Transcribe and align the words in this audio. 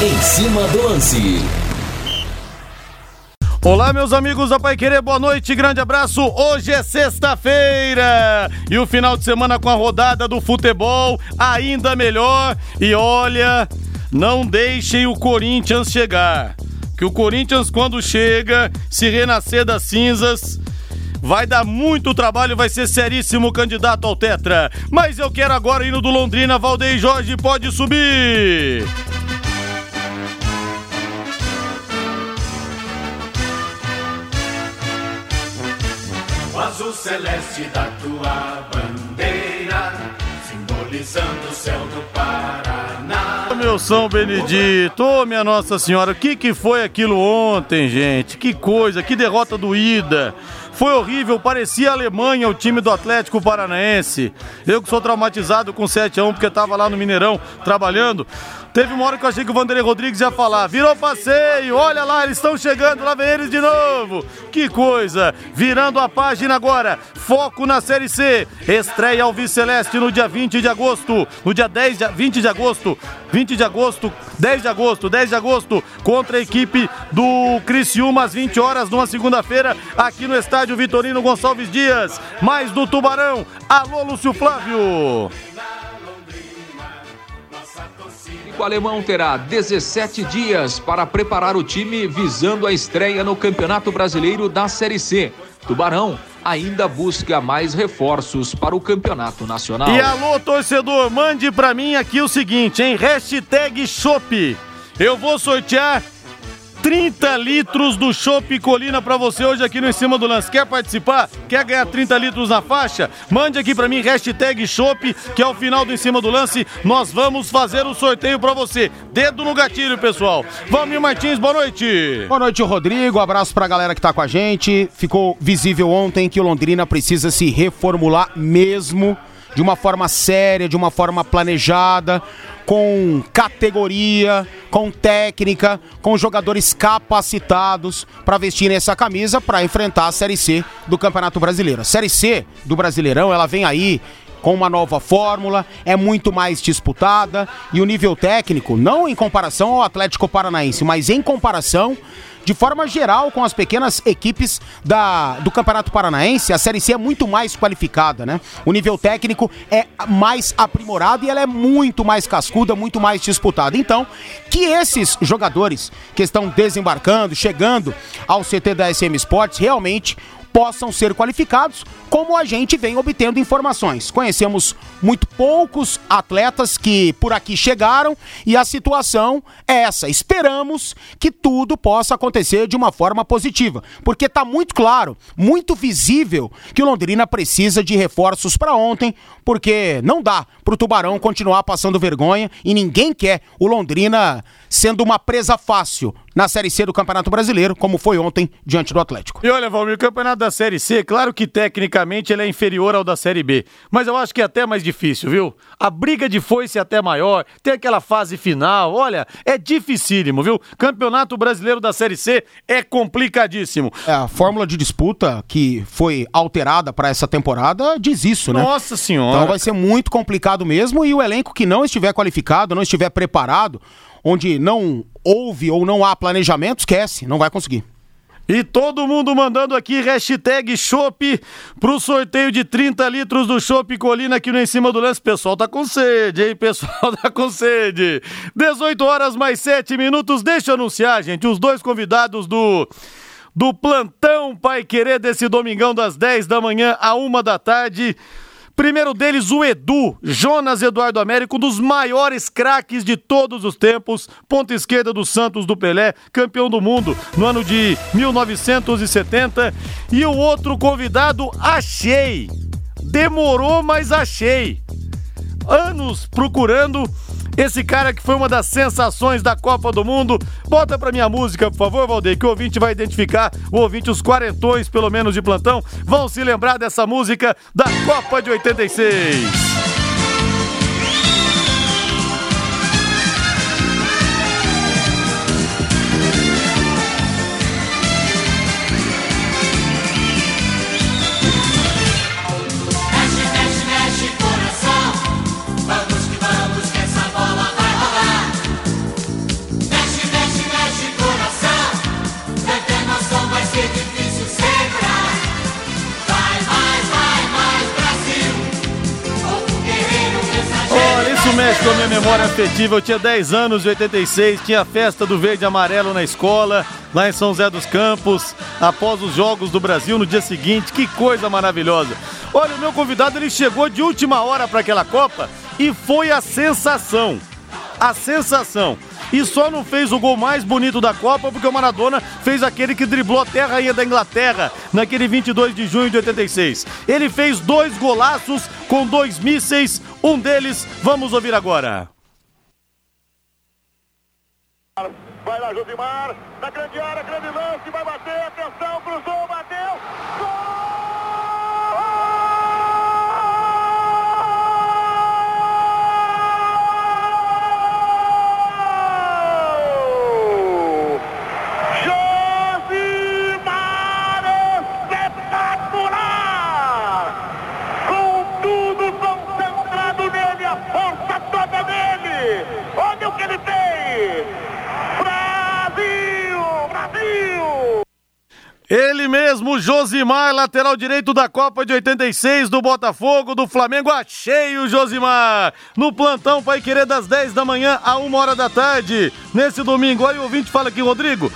Em 0.00 0.16
cima 0.22 0.62
do 0.68 0.80
lance. 0.80 1.40
Olá, 3.64 3.92
meus 3.92 4.12
amigos 4.12 4.50
da 4.50 4.60
Pai 4.60 4.76
Querer, 4.76 5.02
boa 5.02 5.18
noite, 5.18 5.56
grande 5.56 5.80
abraço. 5.80 6.22
Hoje 6.22 6.70
é 6.70 6.84
sexta-feira 6.84 8.48
e 8.70 8.78
o 8.78 8.86
final 8.86 9.16
de 9.16 9.24
semana 9.24 9.58
com 9.58 9.68
a 9.68 9.74
rodada 9.74 10.28
do 10.28 10.40
futebol 10.40 11.20
ainda 11.36 11.96
melhor. 11.96 12.56
E 12.80 12.94
olha, 12.94 13.68
não 14.12 14.46
deixem 14.46 15.08
o 15.08 15.14
Corinthians 15.14 15.90
chegar. 15.90 16.54
Que 16.96 17.04
o 17.04 17.10
Corinthians, 17.10 17.68
quando 17.68 18.00
chega, 18.00 18.70
se 18.88 19.10
renascer 19.10 19.64
das 19.64 19.82
cinzas, 19.82 20.60
vai 21.20 21.44
dar 21.44 21.64
muito 21.64 22.14
trabalho, 22.14 22.56
vai 22.56 22.68
ser 22.68 22.86
seríssimo 22.86 23.52
candidato 23.52 24.06
ao 24.06 24.14
Tetra. 24.14 24.70
Mas 24.92 25.18
eu 25.18 25.28
quero 25.28 25.54
agora 25.54 25.84
ir 25.84 25.90
no 25.90 26.00
do 26.00 26.08
Londrina, 26.08 26.56
Valdeir 26.56 27.00
Jorge, 27.00 27.36
pode 27.36 27.72
subir. 27.72 28.86
Celeste 36.98 37.62
da 37.72 37.84
tua 38.02 38.68
bandeira, 38.72 39.92
simbolizando 40.48 41.48
o 41.48 41.54
céu 41.54 41.78
do 41.94 42.02
Paraná. 42.12 43.54
Meu 43.56 43.78
São 43.78 44.08
Benedito, 44.08 45.04
ô 45.04 45.24
minha 45.24 45.44
Nossa 45.44 45.78
Senhora, 45.78 46.10
o 46.10 46.14
que, 46.14 46.34
que 46.34 46.52
foi 46.52 46.82
aquilo 46.82 47.16
ontem, 47.16 47.88
gente? 47.88 48.36
Que 48.36 48.52
coisa, 48.52 49.02
que 49.02 49.14
derrota 49.14 49.56
doída. 49.56 50.34
Foi 50.72 50.92
horrível, 50.92 51.40
parecia 51.40 51.90
a 51.90 51.92
Alemanha 51.92 52.48
o 52.48 52.54
time 52.54 52.80
do 52.80 52.90
Atlético 52.90 53.40
Paranaense. 53.40 54.32
Eu 54.66 54.80
que 54.82 54.88
sou 54.88 55.00
traumatizado 55.00 55.72
com 55.72 55.88
7 55.88 56.20
a 56.20 56.24
1 56.24 56.32
porque 56.32 56.46
estava 56.46 56.76
lá 56.76 56.88
no 56.88 56.96
Mineirão 56.96 57.40
trabalhando. 57.64 58.26
Teve 58.72 58.92
uma 58.92 59.04
hora 59.04 59.18
que 59.18 59.24
eu 59.24 59.28
achei 59.28 59.44
que 59.44 59.50
o 59.50 59.54
Vanderlei 59.54 59.82
Rodrigues 59.82 60.20
ia 60.20 60.30
falar: 60.30 60.66
virou 60.66 60.94
passeio, 60.94 61.74
olha 61.76 62.04
lá, 62.04 62.24
eles 62.24 62.38
estão 62.38 62.56
chegando, 62.56 63.02
lá 63.02 63.14
vem 63.14 63.28
eles 63.28 63.50
de 63.50 63.60
novo. 63.60 64.24
Que 64.52 64.68
coisa! 64.68 65.34
Virando 65.54 65.98
a 65.98 66.08
página 66.08 66.54
agora, 66.54 66.98
foco 67.14 67.66
na 67.66 67.80
Série 67.80 68.08
C. 68.08 68.46
Estreia 68.66 69.24
ao 69.24 69.34
Celeste 69.48 69.98
no 69.98 70.12
dia 70.12 70.28
20 70.28 70.60
de 70.60 70.68
agosto, 70.68 71.26
no 71.44 71.54
dia 71.54 71.68
10 71.68 71.98
de, 71.98 72.08
20 72.08 72.40
de 72.40 72.48
agosto, 72.48 72.98
20 73.32 73.56
de 73.56 73.64
agosto, 73.64 74.12
10 74.38 74.62
de 74.62 74.68
agosto, 74.68 75.08
10 75.08 75.28
de 75.30 75.34
agosto, 75.34 75.84
contra 76.02 76.36
a 76.36 76.40
equipe 76.40 76.88
do 77.10 77.60
Criciúma 77.64 78.24
às 78.24 78.34
20 78.34 78.60
horas, 78.60 78.90
numa 78.90 79.06
segunda-feira, 79.06 79.76
aqui 79.96 80.26
no 80.26 80.36
estádio 80.36 80.76
Vitorino 80.76 81.22
Gonçalves 81.22 81.70
Dias. 81.70 82.20
Mais 82.42 82.70
do 82.70 82.86
Tubarão. 82.86 83.46
Alô, 83.68 84.02
Lúcio 84.02 84.32
Flávio. 84.32 85.30
O 88.58 88.64
alemão 88.64 89.00
terá 89.00 89.36
17 89.36 90.24
dias 90.24 90.80
para 90.80 91.06
preparar 91.06 91.56
o 91.56 91.62
time 91.62 92.08
visando 92.08 92.66
a 92.66 92.72
estreia 92.72 93.22
no 93.22 93.36
Campeonato 93.36 93.92
Brasileiro 93.92 94.48
da 94.48 94.66
Série 94.66 94.98
C. 94.98 95.32
Tubarão 95.64 96.18
ainda 96.44 96.88
busca 96.88 97.40
mais 97.40 97.72
reforços 97.72 98.56
para 98.56 98.74
o 98.74 98.80
Campeonato 98.80 99.46
Nacional. 99.46 99.88
E 99.90 100.00
alô, 100.00 100.40
torcedor, 100.40 101.08
mande 101.08 101.52
para 101.52 101.72
mim 101.72 101.94
aqui 101.94 102.20
o 102.20 102.26
seguinte, 102.26 102.82
hein? 102.82 102.96
Hashtag. 102.96 103.84
Eu 104.98 105.16
vou 105.16 105.38
sortear 105.38 106.02
30 106.88 107.36
litros 107.36 107.98
do 107.98 108.14
Chopp 108.14 108.58
Colina 108.60 109.02
para 109.02 109.18
você 109.18 109.44
hoje 109.44 109.62
aqui 109.62 109.78
no 109.78 109.90
Em 109.90 109.92
Cima 109.92 110.16
do 110.16 110.26
Lance. 110.26 110.50
Quer 110.50 110.64
participar? 110.64 111.28
Quer 111.46 111.62
ganhar 111.62 111.84
30 111.84 112.16
litros 112.16 112.48
na 112.48 112.62
faixa? 112.62 113.10
Mande 113.30 113.58
aqui 113.58 113.74
para 113.74 113.86
mim, 113.86 114.00
hashtag 114.00 114.66
Chopp, 114.66 115.14
que 115.36 115.42
ao 115.42 115.54
final 115.54 115.84
do 115.84 115.92
Em 115.92 115.98
Cima 115.98 116.22
do 116.22 116.30
Lance 116.30 116.66
nós 116.82 117.12
vamos 117.12 117.50
fazer 117.50 117.84
o 117.84 117.92
sorteio 117.92 118.38
para 118.38 118.54
você. 118.54 118.90
Dedo 119.12 119.44
no 119.44 119.52
gatilho, 119.52 119.98
pessoal. 119.98 120.42
Valmir 120.70 120.98
Martins, 120.98 121.38
boa 121.38 121.52
noite. 121.52 122.24
Boa 122.26 122.38
noite, 122.38 122.62
Rodrigo. 122.62 123.18
Abraço 123.18 123.52
pra 123.52 123.68
galera 123.68 123.94
que 123.94 124.00
tá 124.00 124.14
com 124.14 124.22
a 124.22 124.26
gente. 124.26 124.88
Ficou 124.94 125.36
visível 125.38 125.90
ontem 125.90 126.26
que 126.26 126.40
o 126.40 126.42
Londrina 126.42 126.86
precisa 126.86 127.30
se 127.30 127.50
reformular 127.50 128.30
mesmo 128.34 129.14
de 129.54 129.60
uma 129.60 129.76
forma 129.76 130.08
séria, 130.08 130.68
de 130.68 130.76
uma 130.76 130.90
forma 130.90 131.24
planejada, 131.24 132.22
com 132.68 133.24
categoria, 133.32 134.46
com 134.70 134.90
técnica, 134.90 135.80
com 136.02 136.18
jogadores 136.18 136.74
capacitados 136.74 138.06
para 138.26 138.36
vestirem 138.36 138.76
essa 138.76 138.94
camisa 138.94 139.40
para 139.40 139.64
enfrentar 139.64 140.06
a 140.06 140.12
Série 140.12 140.36
C 140.36 140.62
do 140.86 140.98
Campeonato 140.98 141.40
Brasileiro. 141.40 141.80
A 141.80 141.84
Série 141.84 142.10
C 142.10 142.44
do 142.66 142.76
Brasileirão, 142.76 143.32
ela 143.32 143.46
vem 143.46 143.64
aí 143.64 144.02
com 144.42 144.54
uma 144.54 144.70
nova 144.70 145.00
fórmula, 145.00 145.66
é 145.84 145.96
muito 145.96 146.32
mais 146.32 146.60
disputada 146.60 147.48
e 147.72 147.80
o 147.80 147.84
nível 147.84 148.14
técnico, 148.14 148.76
não 148.76 149.08
em 149.08 149.14
comparação 149.14 149.74
ao 149.74 149.82
Atlético 149.82 150.28
Paranaense, 150.28 150.84
mas 150.84 151.08
em 151.08 151.22
comparação 151.22 151.96
de 152.48 152.54
forma 152.54 152.86
geral 152.86 153.30
com 153.30 153.44
as 153.44 153.52
pequenas 153.52 154.00
equipes 154.06 154.58
da, 154.82 155.34
do 155.40 155.50
Campeonato 155.50 155.92
Paranaense, 155.92 156.50
a 156.50 156.56
Série 156.56 156.80
C 156.80 156.94
é 156.94 156.96
muito 156.96 157.28
mais 157.28 157.54
qualificada, 157.54 158.24
né? 158.24 158.40
O 158.64 158.72
nível 158.72 158.96
técnico 158.96 159.50
é 159.70 159.86
mais 160.08 160.54
aprimorado 160.56 161.26
e 161.26 161.28
ela 161.28 161.42
é 161.42 161.46
muito 161.46 162.06
mais 162.06 162.26
cascuda, 162.26 162.74
muito 162.74 162.98
mais 162.98 163.20
disputada. 163.20 163.76
Então, 163.76 164.06
que 164.48 164.60
esses 164.60 165.18
jogadores 165.20 165.92
que 166.14 166.22
estão 166.22 166.48
desembarcando, 166.48 167.36
chegando 167.36 167.94
ao 168.26 168.40
CT 168.42 168.74
da 168.74 168.94
SM 168.94 169.14
Sports, 169.14 169.58
realmente 169.58 170.16
possam 170.58 170.90
ser 170.90 171.14
qualificados, 171.14 171.84
como 172.10 172.36
a 172.36 172.44
gente 172.44 172.76
vem 172.76 172.96
obtendo 172.96 173.38
informações. 173.38 174.10
Conhecemos 174.10 174.74
muito 175.00 175.24
poucos 175.24 176.00
atletas 176.10 176.76
que 176.76 177.12
por 177.12 177.32
aqui 177.32 177.56
chegaram 177.56 178.16
e 178.44 178.56
a 178.56 178.64
situação 178.64 179.40
é 179.68 179.82
essa. 179.82 180.08
Esperamos 180.08 180.96
que 181.20 181.30
tudo 181.30 181.78
possa 181.78 182.16
acontecer 182.16 182.66
de 182.66 182.74
uma 182.74 182.90
forma 182.90 183.24
positiva, 183.24 183.84
porque 184.02 184.24
está 184.24 184.44
muito 184.44 184.74
claro, 184.74 185.16
muito 185.36 185.76
visível 185.76 186.50
que 186.74 186.82
o 186.82 186.86
Londrina 186.86 187.24
precisa 187.24 187.84
de 187.84 187.94
reforços 187.94 188.56
para 188.56 188.74
ontem, 188.74 189.14
porque 189.44 190.00
não 190.02 190.20
dá 190.20 190.44
para 190.64 190.74
o 190.74 190.76
Tubarão 190.76 191.20
continuar 191.20 191.62
passando 191.62 192.00
vergonha 192.00 192.50
e 192.64 192.74
ninguém 192.74 193.12
quer 193.12 193.42
o 193.60 193.68
Londrina 193.68 194.44
sendo 194.68 195.04
uma 195.04 195.20
presa 195.20 195.56
fácil 195.56 196.12
na 196.34 196.46
Série 196.46 196.70
C 196.70 196.86
do 196.86 196.92
Campeonato 196.92 197.30
Brasileiro, 197.30 197.74
como 197.74 197.98
foi 197.98 198.16
ontem 198.16 198.48
diante 198.64 198.94
do 198.94 199.00
Atlético. 199.00 199.40
E 199.44 199.50
olha, 199.50 199.68
Valmir, 199.68 199.94
o 199.94 199.98
campeonato 199.98 200.36
da 200.36 200.47
Série 200.50 200.78
C, 200.78 201.02
claro 201.04 201.32
que 201.32 201.46
tecnicamente 201.46 202.32
ele 202.32 202.42
é 202.42 202.48
inferior 202.48 202.94
ao 202.94 203.04
da 203.04 203.16
Série 203.16 203.42
B, 203.42 203.64
mas 203.90 204.06
eu 204.06 204.16
acho 204.16 204.34
que 204.34 204.40
é 204.40 204.44
até 204.44 204.66
mais 204.66 204.82
difícil, 204.82 205.30
viu? 205.30 205.54
A 205.78 205.90
briga 205.90 206.28
de 206.28 206.40
foice 206.40 206.78
é 206.78 206.80
até 206.80 207.00
maior, 207.00 207.44
tem 207.62 207.72
aquela 207.72 208.00
fase 208.00 208.36
final, 208.36 208.94
olha, 208.94 209.26
é 209.44 209.56
dificílimo, 209.56 210.42
viu? 210.42 210.60
Campeonato 210.76 211.36
Brasileiro 211.36 211.80
da 211.80 211.92
Série 211.92 212.16
C 212.16 212.44
é 212.66 212.82
complicadíssimo. 212.82 213.90
É, 214.06 214.12
a 214.12 214.28
fórmula 214.28 214.66
de 214.66 214.76
disputa 214.76 215.44
que 215.46 215.84
foi 215.86 216.26
alterada 216.32 216.92
para 216.92 217.08
essa 217.08 217.26
temporada 217.28 217.96
diz 217.98 218.24
isso, 218.24 218.52
né? 218.52 218.62
Nossa 218.62 218.96
Senhora. 218.96 219.36
Então 219.36 219.48
vai 219.48 219.58
ser 219.58 219.72
muito 219.72 220.10
complicado 220.10 220.64
mesmo 220.64 221.04
e 221.04 221.14
o 221.14 221.22
elenco 221.22 221.54
que 221.54 221.66
não 221.66 221.84
estiver 221.84 222.12
qualificado, 222.12 222.74
não 222.74 222.82
estiver 222.82 223.10
preparado, 223.10 223.80
onde 224.24 224.58
não 224.58 225.04
houve 225.24 225.70
ou 225.70 225.84
não 225.84 226.04
há 226.04 226.14
planejamento, 226.16 226.80
esquece, 226.80 227.26
não 227.26 227.38
vai 227.38 227.50
conseguir. 227.50 227.84
E 228.48 228.64
todo 228.64 229.06
mundo 229.06 229.34
mandando 229.36 229.76
aqui 229.76 230.00
hashtag 230.00 230.74
Chopp 230.74 231.38
pro 231.78 232.00
sorteio 232.00 232.50
de 232.50 232.64
30 232.64 233.06
litros 233.10 233.46
do 233.46 233.60
Chopp 233.60 233.98
Colina 233.98 234.36
aqui 234.36 234.50
no 234.50 234.58
Em 234.58 234.64
Cima 234.64 234.90
do 234.90 235.00
Lance. 235.00 235.20
Pessoal 235.20 235.54
tá 235.54 235.68
com 235.68 235.84
sede, 235.84 236.42
hein? 236.42 236.56
Pessoal 236.56 237.14
tá 237.14 237.30
com 237.30 237.50
sede. 237.50 238.22
18 238.56 239.04
horas 239.04 239.36
mais 239.36 239.60
7 239.60 239.98
minutos. 239.98 240.42
Deixa 240.42 240.70
eu 240.70 240.76
anunciar, 240.76 241.22
gente, 241.22 241.46
os 241.46 241.58
dois 241.58 241.82
convidados 241.82 242.46
do 242.46 242.88
do 243.54 243.74
plantão 243.74 244.56
Pai 244.56 244.84
Querer 244.84 245.18
desse 245.18 245.46
domingão 245.48 245.92
das 245.92 246.16
10 246.16 246.46
da 246.46 246.58
manhã 246.58 246.96
a 247.00 247.14
1 247.14 247.42
da 247.42 247.58
tarde. 247.58 248.16
Primeiro 248.78 249.12
deles, 249.12 249.50
o 249.50 249.64
Edu, 249.64 250.16
Jonas 250.22 250.82
Eduardo 250.82 251.18
Américo, 251.18 251.56
um 251.56 251.58
dos 251.58 251.80
maiores 251.80 252.48
craques 252.48 253.02
de 253.02 253.16
todos 253.16 253.64
os 253.64 253.74
tempos, 253.74 254.28
ponta 254.48 254.72
esquerda 254.72 255.12
do 255.12 255.26
Santos 255.26 255.66
do 255.66 255.76
Pelé, 255.76 256.14
campeão 256.32 256.70
do 256.70 256.80
mundo 256.80 257.18
no 257.36 257.44
ano 257.44 257.64
de 257.64 257.98
1970. 258.14 259.74
E 260.12 260.24
o 260.24 260.30
outro 260.30 260.78
convidado, 260.78 261.50
achei. 261.58 262.48
Demorou, 263.02 263.82
mas 263.82 264.12
achei. 264.12 264.80
Anos 265.66 266.26
procurando 266.26 267.02
esse 267.58 267.82
cara 267.82 268.14
que 268.14 268.22
foi 268.22 268.36
uma 268.36 268.48
das 268.48 268.66
sensações 268.66 269.42
da 269.42 269.56
Copa 269.56 269.90
do 269.90 270.04
Mundo. 270.04 270.38
Bota 270.68 270.96
pra 270.96 271.10
minha 271.10 271.28
música, 271.28 271.68
por 271.72 271.76
favor, 271.76 272.06
Valdeir, 272.06 272.38
que 272.38 272.46
o 272.46 272.50
ouvinte 272.50 272.78
vai 272.78 272.92
identificar, 272.92 273.50
o 273.72 273.80
ouvinte, 273.80 274.08
os 274.08 274.22
quarentões, 274.22 274.88
pelo 274.88 275.10
menos 275.10 275.34
de 275.34 275.42
plantão, 275.42 275.82
vão 276.04 276.28
se 276.28 276.44
lembrar 276.44 276.78
dessa 276.78 277.04
música 277.04 277.56
da 277.74 277.86
Copa 278.06 278.40
de 278.40 278.50
86. 278.50 279.97
Memória 312.28 312.44
afetiva. 312.44 312.94
Eu 312.94 313.00
tinha 313.00 313.18
10 313.18 313.54
anos 313.54 313.86
em 313.86 313.88
86, 313.88 314.60
tinha 314.60 314.82
a 314.82 314.84
festa 314.84 315.24
do 315.24 315.38
verde 315.38 315.64
e 315.64 315.66
amarelo 315.66 316.12
na 316.12 316.22
escola, 316.22 316.84
lá 317.14 317.26
em 317.26 317.32
São 317.32 317.48
José 317.48 317.70
dos 317.70 317.86
Campos, 317.86 318.54
após 318.78 319.22
os 319.22 319.34
Jogos 319.34 319.70
do 319.70 319.80
Brasil 319.80 320.18
no 320.18 320.26
dia 320.26 320.42
seguinte. 320.42 320.92
Que 320.92 321.06
coisa 321.06 321.48
maravilhosa. 321.48 322.14
Olha, 322.52 322.74
o 322.74 322.78
meu 322.78 322.92
convidado 322.92 323.38
ele 323.38 323.48
chegou 323.48 323.88
de 323.88 324.02
última 324.02 324.42
hora 324.42 324.68
para 324.68 324.80
aquela 324.80 325.06
Copa 325.06 325.48
e 325.78 325.94
foi 325.94 326.30
a 326.30 326.42
sensação. 326.42 327.40
A 327.98 328.12
sensação. 328.12 328.98
E 329.32 329.42
só 329.46 329.70
não 329.70 329.82
fez 329.82 330.12
o 330.12 330.18
gol 330.18 330.36
mais 330.36 330.64
bonito 330.64 331.00
da 331.00 331.14
Copa 331.14 331.50
porque 331.50 331.66
o 331.66 331.72
Maradona 331.72 332.20
fez 332.20 332.62
aquele 332.62 332.94
que 332.94 333.06
driblou 333.06 333.40
a 333.40 333.46
terra 333.46 333.74
rainha 333.74 333.94
da 333.94 334.04
Inglaterra 334.04 334.70
naquele 334.92 335.26
22 335.28 335.74
de 335.74 335.86
junho 335.86 336.10
de 336.10 336.18
86. 336.18 336.86
Ele 337.08 337.30
fez 337.30 337.58
dois 337.58 337.96
golaços 337.96 338.64
com 338.86 339.06
dois 339.06 339.38
mísseis, 339.38 340.02
um 340.22 340.38
deles 340.38 340.86
vamos 341.02 341.32
ouvir 341.32 341.54
agora. 341.54 342.17
Vai 345.44 345.60
lá, 345.60 345.72
Josimar, 345.72 346.34
na 346.60 346.70
grande 346.70 346.98
área, 346.98 347.22
grande 347.22 347.46
lance, 347.46 347.90
vai 347.90 348.04
bater, 348.04 348.42
atenção, 348.42 349.00
cruzou, 349.02 349.37
Ele 378.88 379.28
mesmo, 379.28 379.78
Josimar, 379.78 380.54
lateral 380.54 380.96
direito 380.96 381.34
da 381.34 381.46
Copa 381.46 381.84
de 381.84 381.92
86 381.92 382.70
do 382.70 382.80
Botafogo, 382.80 383.54
do 383.54 383.68
Flamengo. 383.68 384.10
Achei 384.10 384.78
o 384.78 384.88
Josimar 384.88 385.74
no 385.94 386.10
plantão 386.10 386.62
Pai 386.62 386.80
Querer 386.80 387.04
das 387.04 387.26
10 387.26 387.52
da 387.52 387.66
manhã 387.66 388.00
a 388.02 388.16
1 388.16 388.34
hora 388.34 388.56
da 388.56 388.70
tarde. 388.70 389.30
Nesse 389.52 389.82
domingo, 389.82 390.26
aí 390.26 390.38
o 390.38 390.42
ouvinte 390.44 390.70
fala 390.70 390.88
aqui, 390.88 391.02
Rodrigo. 391.02 391.52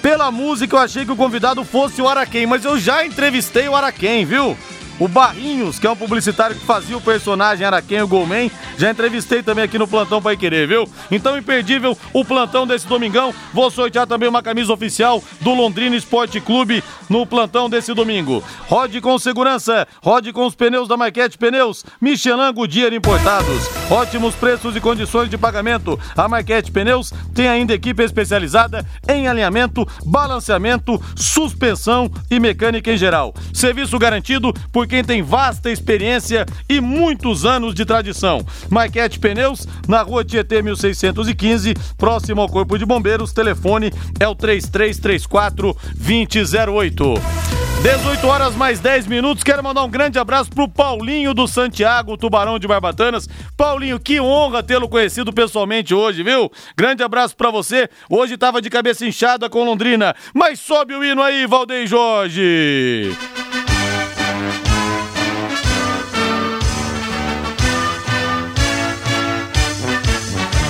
Pela 0.00 0.30
música 0.30 0.76
eu 0.76 0.80
achei 0.80 1.04
que 1.04 1.10
o 1.10 1.16
convidado 1.16 1.64
fosse 1.64 2.00
o 2.00 2.08
Araquém, 2.08 2.46
mas 2.46 2.64
eu 2.64 2.78
já 2.78 3.04
entrevistei 3.04 3.68
o 3.68 3.74
Araquém, 3.74 4.24
viu? 4.24 4.56
O 5.00 5.08
Barrinhos, 5.08 5.78
que 5.78 5.86
é 5.86 5.90
um 5.90 5.96
publicitário 5.96 6.54
que 6.54 6.66
fazia 6.66 6.94
o 6.94 7.00
personagem 7.00 7.66
Araquém, 7.66 8.02
o 8.02 8.06
Golman, 8.06 8.50
já 8.76 8.90
entrevistei 8.90 9.42
também 9.42 9.64
aqui 9.64 9.78
no 9.78 9.88
Plantão 9.88 10.20
Pai 10.20 10.36
Querer, 10.36 10.68
viu? 10.68 10.86
Então, 11.10 11.38
imperdível 11.38 11.96
o 12.12 12.22
plantão 12.22 12.66
desse 12.66 12.86
domingão. 12.86 13.34
Vou 13.54 13.70
sortear 13.70 14.06
também 14.06 14.28
uma 14.28 14.42
camisa 14.42 14.70
oficial 14.70 15.24
do 15.40 15.54
Londrina 15.54 15.96
Esporte 15.96 16.38
Clube 16.38 16.84
no 17.08 17.24
plantão 17.24 17.70
desse 17.70 17.94
domingo. 17.94 18.44
Rode 18.68 19.00
com 19.00 19.18
segurança, 19.18 19.88
rode 20.02 20.34
com 20.34 20.44
os 20.44 20.54
pneus 20.54 20.86
da 20.86 20.98
Marquete 20.98 21.38
Pneus, 21.38 21.82
Michelin 21.98 22.52
Goodyear 22.52 22.92
importados. 22.92 23.70
Ótimos 23.90 24.34
preços 24.34 24.76
e 24.76 24.80
condições 24.80 25.30
de 25.30 25.38
pagamento. 25.38 25.98
A 26.14 26.28
Marquete 26.28 26.70
Pneus 26.70 27.10
tem 27.34 27.48
ainda 27.48 27.72
equipe 27.72 28.02
especializada 28.02 28.86
em 29.08 29.26
alinhamento, 29.26 29.88
balanceamento, 30.04 31.02
suspensão 31.16 32.10
e 32.30 32.38
mecânica 32.38 32.92
em 32.92 32.98
geral. 32.98 33.34
Serviço 33.54 33.98
garantido 33.98 34.52
por 34.70 34.89
quem 34.90 35.04
tem 35.04 35.22
vasta 35.22 35.70
experiência 35.70 36.44
e 36.68 36.80
muitos 36.80 37.46
anos 37.46 37.74
de 37.74 37.84
tradição. 37.84 38.44
Marquete 38.68 39.20
Pneus, 39.20 39.66
na 39.86 40.02
rua 40.02 40.24
Tietê 40.24 40.60
1615, 40.60 41.74
próximo 41.96 42.40
ao 42.40 42.48
Corpo 42.48 42.76
de 42.76 42.84
Bombeiros. 42.84 43.32
Telefone 43.32 43.92
é 44.18 44.26
o 44.26 44.34
3334 44.34 45.76
2008. 45.94 47.14
18 47.82 48.26
horas 48.26 48.54
mais 48.56 48.80
10 48.80 49.06
minutos. 49.06 49.42
Quero 49.44 49.62
mandar 49.62 49.84
um 49.84 49.88
grande 49.88 50.18
abraço 50.18 50.50
pro 50.50 50.68
Paulinho 50.68 51.32
do 51.32 51.46
Santiago, 51.46 52.16
Tubarão 52.16 52.58
de 52.58 52.66
Barbatanas. 52.66 53.28
Paulinho, 53.56 53.98
que 53.98 54.20
honra 54.20 54.62
tê-lo 54.62 54.88
conhecido 54.88 55.32
pessoalmente 55.32 55.94
hoje, 55.94 56.22
viu? 56.22 56.50
Grande 56.76 57.02
abraço 57.02 57.34
pra 57.36 57.50
você. 57.50 57.88
Hoje 58.10 58.36
tava 58.36 58.60
de 58.60 58.68
cabeça 58.68 59.06
inchada 59.06 59.48
com 59.48 59.64
Londrina. 59.64 60.14
Mas 60.34 60.60
sobe 60.60 60.94
o 60.94 61.02
hino 61.02 61.22
aí, 61.22 61.46
Valdeir 61.46 61.86
Jorge. 61.86 63.16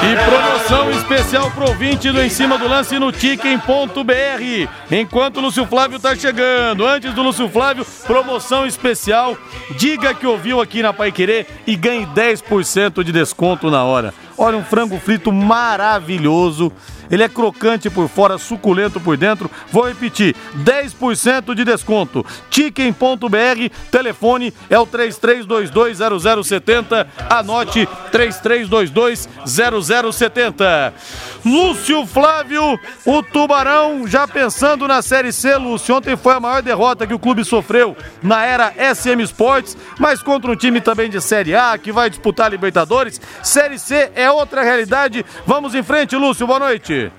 E 0.00 0.16
promoção 0.24 0.90
especial 0.92 1.50
pro 1.50 1.68
ouvinte 1.68 2.12
do 2.12 2.20
Em 2.20 2.28
Cima 2.28 2.56
do 2.56 2.68
Lance 2.68 2.98
no 3.00 3.10
Ticket.br. 3.10 4.70
Enquanto 4.90 5.38
o 5.38 5.40
Lúcio 5.40 5.66
Flávio 5.66 5.98
tá 5.98 6.14
chegando. 6.14 6.86
Antes 6.86 7.12
do 7.12 7.22
Lúcio 7.22 7.48
Flávio, 7.48 7.84
promoção 8.06 8.64
especial. 8.64 9.36
Diga 9.76 10.14
que 10.14 10.26
ouviu 10.26 10.60
aqui 10.60 10.82
na 10.82 10.92
Pai 10.92 11.10
Querer 11.10 11.46
e 11.66 11.74
ganhe 11.74 12.06
10% 12.06 13.02
de 13.02 13.10
desconto 13.10 13.70
na 13.70 13.82
hora. 13.82 14.14
Olha, 14.38 14.56
um 14.56 14.64
frango 14.64 14.98
frito 15.00 15.32
maravilhoso. 15.32 16.72
Ele 17.10 17.22
é 17.22 17.28
crocante 17.28 17.90
por 17.90 18.08
fora, 18.08 18.38
suculento 18.38 18.98
por 19.00 19.16
dentro. 19.16 19.50
Vou 19.72 19.86
repetir: 19.86 20.36
10% 20.62 21.54
de 21.54 21.64
desconto. 21.64 22.24
Chicken.br, 22.50 23.70
telefone 23.90 24.52
é 24.68 24.78
o 24.78 24.86
33220070. 24.86 27.06
Anote 27.28 27.88
33220070. 28.12 30.92
Lúcio 31.44 32.06
Flávio, 32.06 32.78
o 33.06 33.22
Tubarão, 33.22 34.06
já 34.06 34.28
pensando 34.28 34.86
na 34.86 35.00
Série 35.00 35.32
C, 35.32 35.56
Lúcio. 35.56 35.94
Ontem 35.94 36.14
foi 36.16 36.34
a 36.34 36.40
maior 36.40 36.60
derrota 36.62 37.06
que 37.06 37.14
o 37.14 37.18
clube 37.18 37.44
sofreu 37.44 37.96
na 38.22 38.44
era 38.44 38.74
SM 38.94 39.22
Sports, 39.22 39.76
mas 39.98 40.22
contra 40.22 40.50
um 40.50 40.56
time 40.56 40.80
também 40.80 41.08
de 41.08 41.20
Série 41.20 41.54
A 41.54 41.78
que 41.78 41.92
vai 41.92 42.10
disputar 42.10 42.50
Libertadores. 42.50 43.20
Série 43.42 43.78
C 43.78 44.10
é 44.14 44.27
outra 44.32 44.62
realidade. 44.62 45.24
Vamos 45.46 45.74
em 45.74 45.82
frente, 45.82 46.16
Lúcio. 46.16 46.46
Boa 46.46 46.58
noite. 46.58 47.10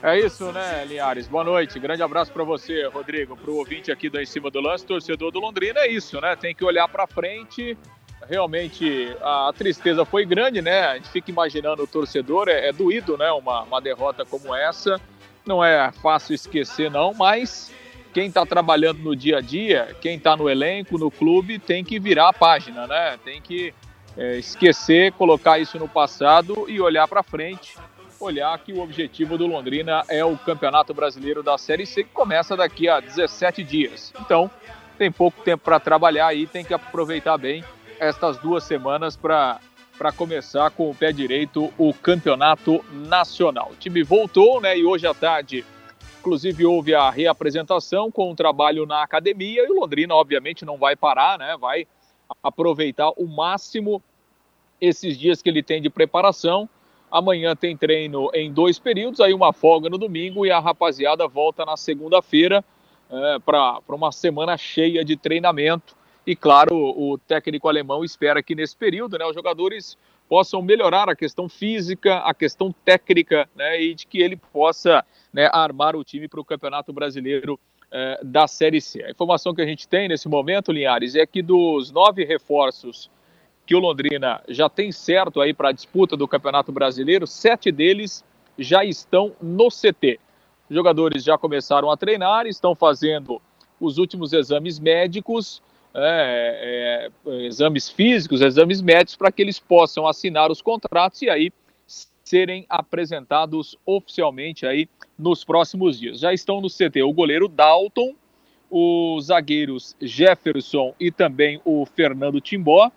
É 0.00 0.18
isso, 0.18 0.52
né, 0.52 0.84
Linhares? 0.84 1.26
Boa 1.26 1.42
noite. 1.42 1.78
Grande 1.80 2.02
abraço 2.02 2.32
para 2.32 2.44
você, 2.44 2.86
Rodrigo, 2.86 3.36
para 3.36 3.50
o 3.50 3.56
ouvinte 3.56 3.90
aqui 3.90 4.08
do 4.08 4.20
Em 4.20 4.24
Cima 4.24 4.48
do 4.48 4.60
Lance, 4.60 4.86
torcedor 4.86 5.32
do 5.32 5.40
Londrina. 5.40 5.80
É 5.80 5.90
isso, 5.90 6.20
né? 6.20 6.36
Tem 6.36 6.54
que 6.54 6.64
olhar 6.64 6.86
para 6.86 7.06
frente. 7.06 7.76
Realmente 8.28 9.16
a 9.20 9.52
tristeza 9.56 10.04
foi 10.04 10.24
grande, 10.24 10.62
né? 10.62 10.86
A 10.86 10.94
gente 10.94 11.08
fica 11.08 11.30
imaginando 11.30 11.82
o 11.82 11.86
torcedor, 11.86 12.48
é, 12.48 12.68
é 12.68 12.72
doído, 12.72 13.16
né? 13.18 13.30
Uma, 13.32 13.62
uma 13.62 13.80
derrota 13.80 14.24
como 14.24 14.54
essa. 14.54 15.00
Não 15.44 15.64
é 15.64 15.90
fácil 16.00 16.34
esquecer, 16.34 16.90
não, 16.90 17.12
mas 17.12 17.72
quem 18.12 18.28
está 18.28 18.46
trabalhando 18.46 18.98
no 18.98 19.16
dia 19.16 19.38
a 19.38 19.40
dia, 19.40 19.96
quem 20.00 20.16
está 20.16 20.36
no 20.36 20.48
elenco, 20.48 20.96
no 20.96 21.10
clube, 21.10 21.58
tem 21.58 21.82
que 21.82 21.98
virar 21.98 22.28
a 22.28 22.32
página, 22.32 22.86
né? 22.86 23.18
Tem 23.24 23.40
que 23.40 23.74
é, 24.18 24.36
esquecer, 24.36 25.12
colocar 25.12 25.58
isso 25.58 25.78
no 25.78 25.88
passado 25.88 26.66
e 26.68 26.80
olhar 26.80 27.08
para 27.08 27.22
frente 27.22 27.74
olhar 28.20 28.58
que 28.58 28.72
o 28.72 28.80
objetivo 28.80 29.38
do 29.38 29.46
Londrina 29.46 30.02
é 30.08 30.24
o 30.24 30.36
Campeonato 30.36 30.92
Brasileiro 30.92 31.42
da 31.42 31.56
Série 31.56 31.86
C, 31.86 32.02
que 32.02 32.10
começa 32.10 32.56
daqui 32.56 32.88
a 32.88 33.00
17 33.00 33.62
dias. 33.62 34.12
Então, 34.20 34.50
tem 34.96 35.10
pouco 35.10 35.40
tempo 35.42 35.64
para 35.64 35.78
trabalhar 35.78 36.26
aí, 36.26 36.46
tem 36.46 36.64
que 36.64 36.74
aproveitar 36.74 37.38
bem 37.38 37.64
estas 37.98 38.38
duas 38.38 38.64
semanas 38.64 39.16
para 39.16 39.60
para 39.96 40.12
começar 40.12 40.70
com 40.70 40.88
o 40.88 40.94
pé 40.94 41.10
direito 41.10 41.72
o 41.76 41.92
campeonato 41.92 42.84
nacional. 42.92 43.70
O 43.72 43.74
time 43.74 44.04
voltou, 44.04 44.60
né? 44.60 44.78
E 44.78 44.84
hoje 44.84 45.08
à 45.08 45.12
tarde, 45.12 45.64
inclusive, 46.20 46.64
houve 46.64 46.94
a 46.94 47.10
reapresentação 47.10 48.08
com 48.08 48.30
o 48.30 48.36
trabalho 48.36 48.86
na 48.86 49.02
academia 49.02 49.66
e 49.66 49.72
o 49.72 49.80
Londrina, 49.80 50.14
obviamente, 50.14 50.64
não 50.64 50.78
vai 50.78 50.94
parar, 50.94 51.36
né? 51.36 51.56
Vai 51.60 51.84
aproveitar 52.42 53.10
o 53.16 53.26
máximo 53.26 54.02
esses 54.80 55.18
dias 55.18 55.42
que 55.42 55.48
ele 55.48 55.62
tem 55.62 55.80
de 55.80 55.90
preparação. 55.90 56.68
Amanhã 57.10 57.56
tem 57.56 57.76
treino 57.76 58.30
em 58.34 58.52
dois 58.52 58.78
períodos, 58.78 59.20
aí 59.20 59.32
uma 59.32 59.52
folga 59.52 59.88
no 59.88 59.98
domingo 59.98 60.44
e 60.44 60.50
a 60.50 60.60
rapaziada 60.60 61.26
volta 61.26 61.64
na 61.64 61.76
segunda-feira 61.76 62.64
é, 63.10 63.38
para 63.38 63.80
uma 63.88 64.12
semana 64.12 64.56
cheia 64.56 65.04
de 65.04 65.16
treinamento. 65.16 65.96
E 66.26 66.36
claro, 66.36 66.76
o 66.76 67.16
técnico 67.16 67.68
alemão 67.68 68.04
espera 68.04 68.42
que 68.42 68.54
nesse 68.54 68.76
período 68.76 69.16
né, 69.18 69.24
os 69.24 69.34
jogadores 69.34 69.96
possam 70.28 70.60
melhorar 70.60 71.08
a 71.08 71.16
questão 71.16 71.48
física, 71.48 72.18
a 72.18 72.34
questão 72.34 72.74
técnica, 72.84 73.48
né, 73.56 73.80
e 73.80 73.94
de 73.94 74.06
que 74.06 74.20
ele 74.20 74.36
possa 74.36 75.02
né, 75.32 75.48
armar 75.50 75.96
o 75.96 76.04
time 76.04 76.28
para 76.28 76.40
o 76.40 76.44
Campeonato 76.44 76.92
Brasileiro 76.92 77.58
é, 77.90 78.20
da 78.22 78.46
Série 78.46 78.80
C. 78.80 79.02
A 79.02 79.10
informação 79.10 79.54
que 79.54 79.62
a 79.62 79.66
gente 79.66 79.88
tem 79.88 80.08
nesse 80.08 80.28
momento, 80.28 80.72
Linhares, 80.72 81.14
é 81.14 81.26
que 81.26 81.42
dos 81.42 81.90
nove 81.90 82.24
reforços 82.24 83.10
que 83.66 83.74
o 83.74 83.78
Londrina 83.78 84.42
já 84.48 84.68
tem 84.68 84.90
certo 84.90 85.40
aí 85.40 85.52
para 85.52 85.68
a 85.68 85.72
disputa 85.72 86.16
do 86.16 86.26
Campeonato 86.26 86.72
Brasileiro, 86.72 87.26
sete 87.26 87.70
deles 87.70 88.24
já 88.58 88.84
estão 88.84 89.32
no 89.42 89.68
CT. 89.68 90.18
Os 90.68 90.74
jogadores 90.74 91.22
já 91.22 91.36
começaram 91.36 91.90
a 91.90 91.96
treinar, 91.96 92.46
estão 92.46 92.74
fazendo 92.74 93.40
os 93.80 93.98
últimos 93.98 94.32
exames 94.32 94.78
médicos, 94.78 95.62
é, 95.94 97.10
é, 97.26 97.46
exames 97.46 97.88
físicos, 97.88 98.40
exames 98.40 98.80
médicos, 98.80 99.16
para 99.16 99.32
que 99.32 99.42
eles 99.42 99.58
possam 99.58 100.06
assinar 100.06 100.50
os 100.50 100.60
contratos 100.62 101.22
e 101.22 101.30
aí 101.30 101.52
serem 102.28 102.66
apresentados 102.68 103.76
oficialmente 103.86 104.66
aí 104.66 104.88
nos 105.18 105.44
próximos 105.44 105.98
dias. 105.98 106.20
Já 106.20 106.32
estão 106.32 106.60
no 106.60 106.68
CT 106.68 107.02
o 107.02 107.12
goleiro 107.12 107.48
Dalton, 107.48 108.14
os 108.70 109.26
zagueiros 109.26 109.96
Jefferson 110.00 110.94
e 111.00 111.10
também 111.10 111.60
o 111.64 111.86
Fernando 111.86 112.40
Timbó, 112.40 112.92